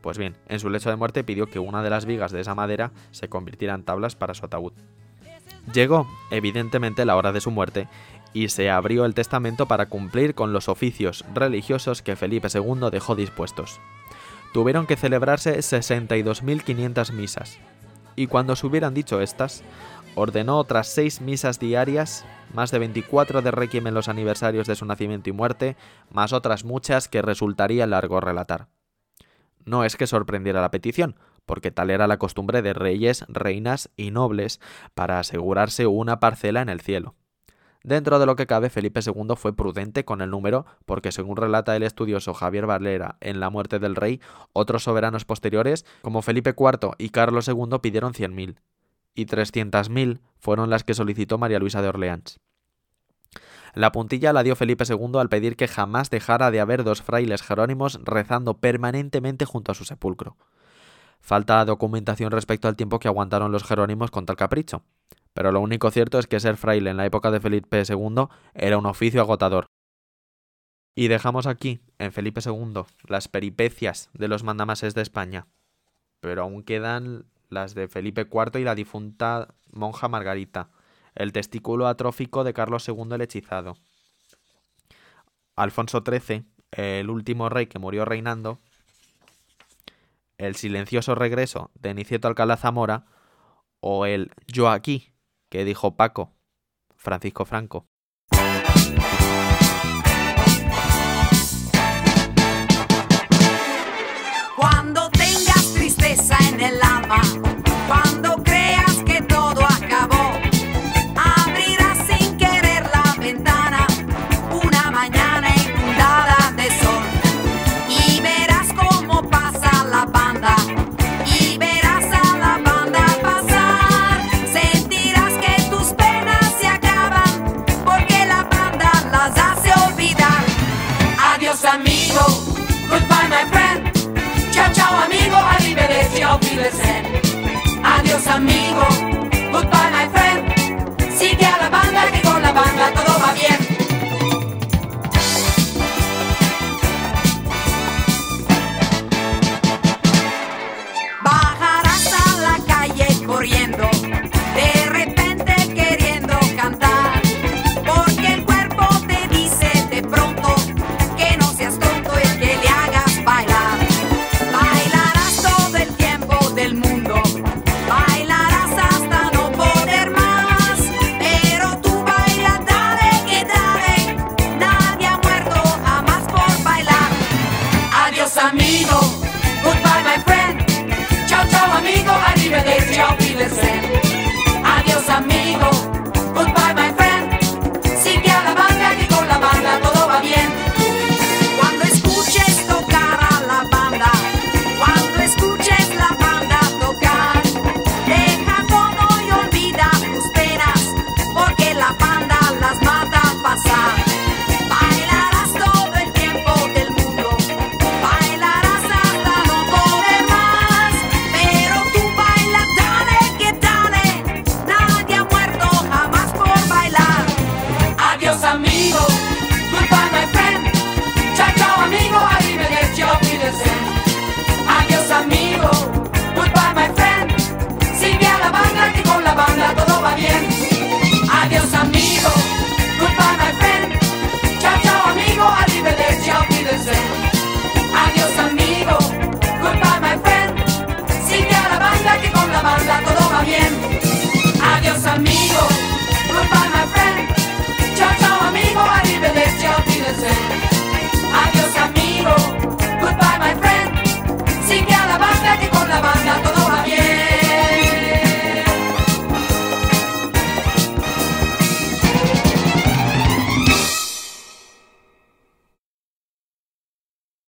pues 0.02 0.18
bien, 0.18 0.36
en 0.48 0.60
su 0.60 0.70
lecho 0.70 0.90
de 0.90 0.96
muerte 0.96 1.24
pidió 1.24 1.48
que 1.48 1.60
una 1.60 1.84
de 1.84 1.90
las 1.90 2.06
vigas 2.06 2.32
de 2.32 2.42
esa 2.42 2.56
madera 2.56 2.92
se 3.12 3.30
convirtiera 3.30 3.74
en 3.74 3.84
tablas 3.84 4.16
para 4.16 4.34
su 4.34 4.46
ataúd. 4.46 4.74
Llegó, 5.74 6.08
evidentemente, 6.32 7.06
la 7.06 7.16
hora 7.16 7.32
de 7.32 7.42
su 7.42 7.52
muerte 7.52 7.88
y 8.34 8.50
se 8.50 8.70
abrió 8.70 9.06
el 9.06 9.14
testamento 9.14 9.68
para 9.68 9.88
cumplir 9.88 10.36
con 10.36 10.54
los 10.54 10.70
oficios 10.70 11.26
religiosos 11.34 12.02
que 12.02 12.16
Felipe 12.16 12.48
II 12.54 12.90
dejó 12.92 13.16
dispuestos. 13.16 13.80
Tuvieron 14.54 14.88
que 14.88 14.96
celebrarse 14.96 15.58
62.500 15.58 17.12
misas, 17.14 17.60
y 18.16 18.28
cuando 18.28 18.56
se 18.56 18.68
hubieran 18.68 18.94
dicho 18.94 19.22
estas, 19.22 19.64
ordenó 20.16 20.58
otras 20.58 20.88
seis 20.88 21.22
misas 21.22 21.60
diarias, 21.60 22.26
más 22.54 22.72
de 22.72 22.80
24 22.80 23.42
de 23.42 23.52
requiem 23.52 23.88
en 23.88 23.94
los 23.94 24.10
aniversarios 24.10 24.68
de 24.68 24.76
su 24.76 24.86
nacimiento 24.86 25.30
y 25.30 25.34
muerte, 25.34 25.76
más 26.12 26.34
otras 26.34 26.66
muchas 26.66 27.08
que 27.08 27.22
resultaría 27.22 27.88
largo 27.88 28.20
relatar. 28.20 28.68
No 29.66 29.84
es 29.84 29.96
que 29.96 30.08
sorprendiera 30.08 30.62
la 30.62 30.72
petición, 30.72 31.16
porque 31.46 31.72
tal 31.72 31.90
era 31.90 32.08
la 32.08 32.18
costumbre 32.18 32.62
de 32.62 32.74
reyes, 32.74 33.26
reinas 33.28 33.90
y 33.98 34.12
nobles 34.12 34.60
para 34.94 35.20
asegurarse 35.20 35.88
una 35.88 36.20
parcela 36.20 36.62
en 36.62 36.70
el 36.70 36.82
cielo. 36.82 37.16
Dentro 37.84 38.20
de 38.20 38.26
lo 38.26 38.36
que 38.36 38.46
cabe, 38.46 38.70
Felipe 38.70 39.00
II 39.06 39.36
fue 39.38 39.56
prudente 39.56 40.04
con 40.04 40.22
el 40.22 40.30
número, 40.30 40.66
porque 40.86 41.12
según 41.12 41.38
relata 41.38 41.76
el 41.76 41.84
estudioso 41.84 42.34
Javier 42.34 42.66
Valera 42.66 43.18
en 43.22 43.40
La 43.40 43.50
muerte 43.50 43.80
del 43.80 43.96
rey, 43.96 44.20
otros 44.52 44.84
soberanos 44.84 45.24
posteriores, 45.24 45.86
como 46.02 46.22
Felipe 46.22 46.54
IV 46.58 46.92
y 46.98 47.10
Carlos 47.10 47.48
II, 47.48 47.80
pidieron 47.82 48.14
100.000, 48.14 48.58
y 49.16 49.26
300.000 49.26 50.20
fueron 50.38 50.70
las 50.70 50.84
que 50.84 50.94
solicitó 50.94 51.38
María 51.38 51.60
Luisa 51.60 51.82
de 51.82 51.88
Orleans. 51.88 52.40
La 53.74 53.92
puntilla 53.92 54.34
la 54.34 54.44
dio 54.44 54.56
Felipe 54.56 54.84
II 54.88 55.20
al 55.20 55.30
pedir 55.30 55.56
que 55.56 55.68
jamás 55.68 56.10
dejara 56.10 56.52
de 56.52 56.60
haber 56.60 56.84
dos 56.84 57.02
frailes 57.02 57.42
jerónimos 57.42 58.00
rezando 58.04 58.58
permanentemente 58.58 59.46
junto 59.46 59.72
a 59.72 59.76
su 59.76 59.86
sepulcro. 59.86 60.38
Falta 61.22 61.64
documentación 61.66 62.32
respecto 62.32 62.68
al 62.68 62.76
tiempo 62.76 63.00
que 63.00 63.08
aguantaron 63.08 63.52
los 63.52 63.64
jerónimos 63.64 64.10
con 64.12 64.26
tal 64.26 64.38
capricho, 64.38 64.84
pero 65.34 65.52
lo 65.52 65.60
único 65.60 65.92
cierto 65.92 66.18
es 66.20 66.28
que 66.28 66.40
ser 66.40 66.58
fraile 66.58 66.90
en 66.90 66.98
la 66.98 67.06
época 67.06 67.32
de 67.32 67.40
Felipe 67.40 67.84
II 67.88 68.28
era 68.54 68.78
un 68.78 68.86
oficio 68.86 69.22
agotador. 69.22 69.66
Y 70.96 71.08
dejamos 71.08 71.48
aquí, 71.48 71.80
en 71.98 72.12
Felipe 72.12 72.42
II, 72.44 72.84
las 73.08 73.28
peripecias 73.28 74.10
de 74.14 74.28
los 74.28 74.44
mandamases 74.44 74.96
de 74.96 75.02
España. 75.02 75.48
Pero 76.20 76.42
aún 76.44 76.64
quedan 76.64 77.26
las 77.50 77.74
de 77.74 77.88
Felipe 77.88 78.28
IV 78.30 78.60
y 78.60 78.64
la 78.64 78.76
difunta 78.76 79.56
monja 79.72 80.08
Margarita, 80.08 80.70
el 81.20 81.34
testículo 81.34 81.88
atrófico 81.88 82.46
de 82.46 82.54
Carlos 82.54 82.88
II 82.88 83.10
el 83.12 83.22
hechizado. 83.22 83.78
Alfonso 85.56 86.02
XIII, 86.02 86.46
el 86.72 87.10
último 87.10 87.50
rey 87.50 87.68
que 87.68 87.78
murió 87.78 88.06
reinando, 88.06 88.60
el 90.38 90.56
silencioso 90.56 91.16
regreso 91.16 91.72
de 91.76 91.94
Nicieto 91.94 92.30
Alcalá 92.30 92.56
Zamora 92.56 93.06
o 93.82 94.06
el 94.06 94.32
yo 94.48 94.70
aquí 94.70 95.14
que 95.50 95.66
dijo 95.66 95.98
Paco, 95.98 96.32
Francisco 96.96 97.44
Franco. 97.44 97.86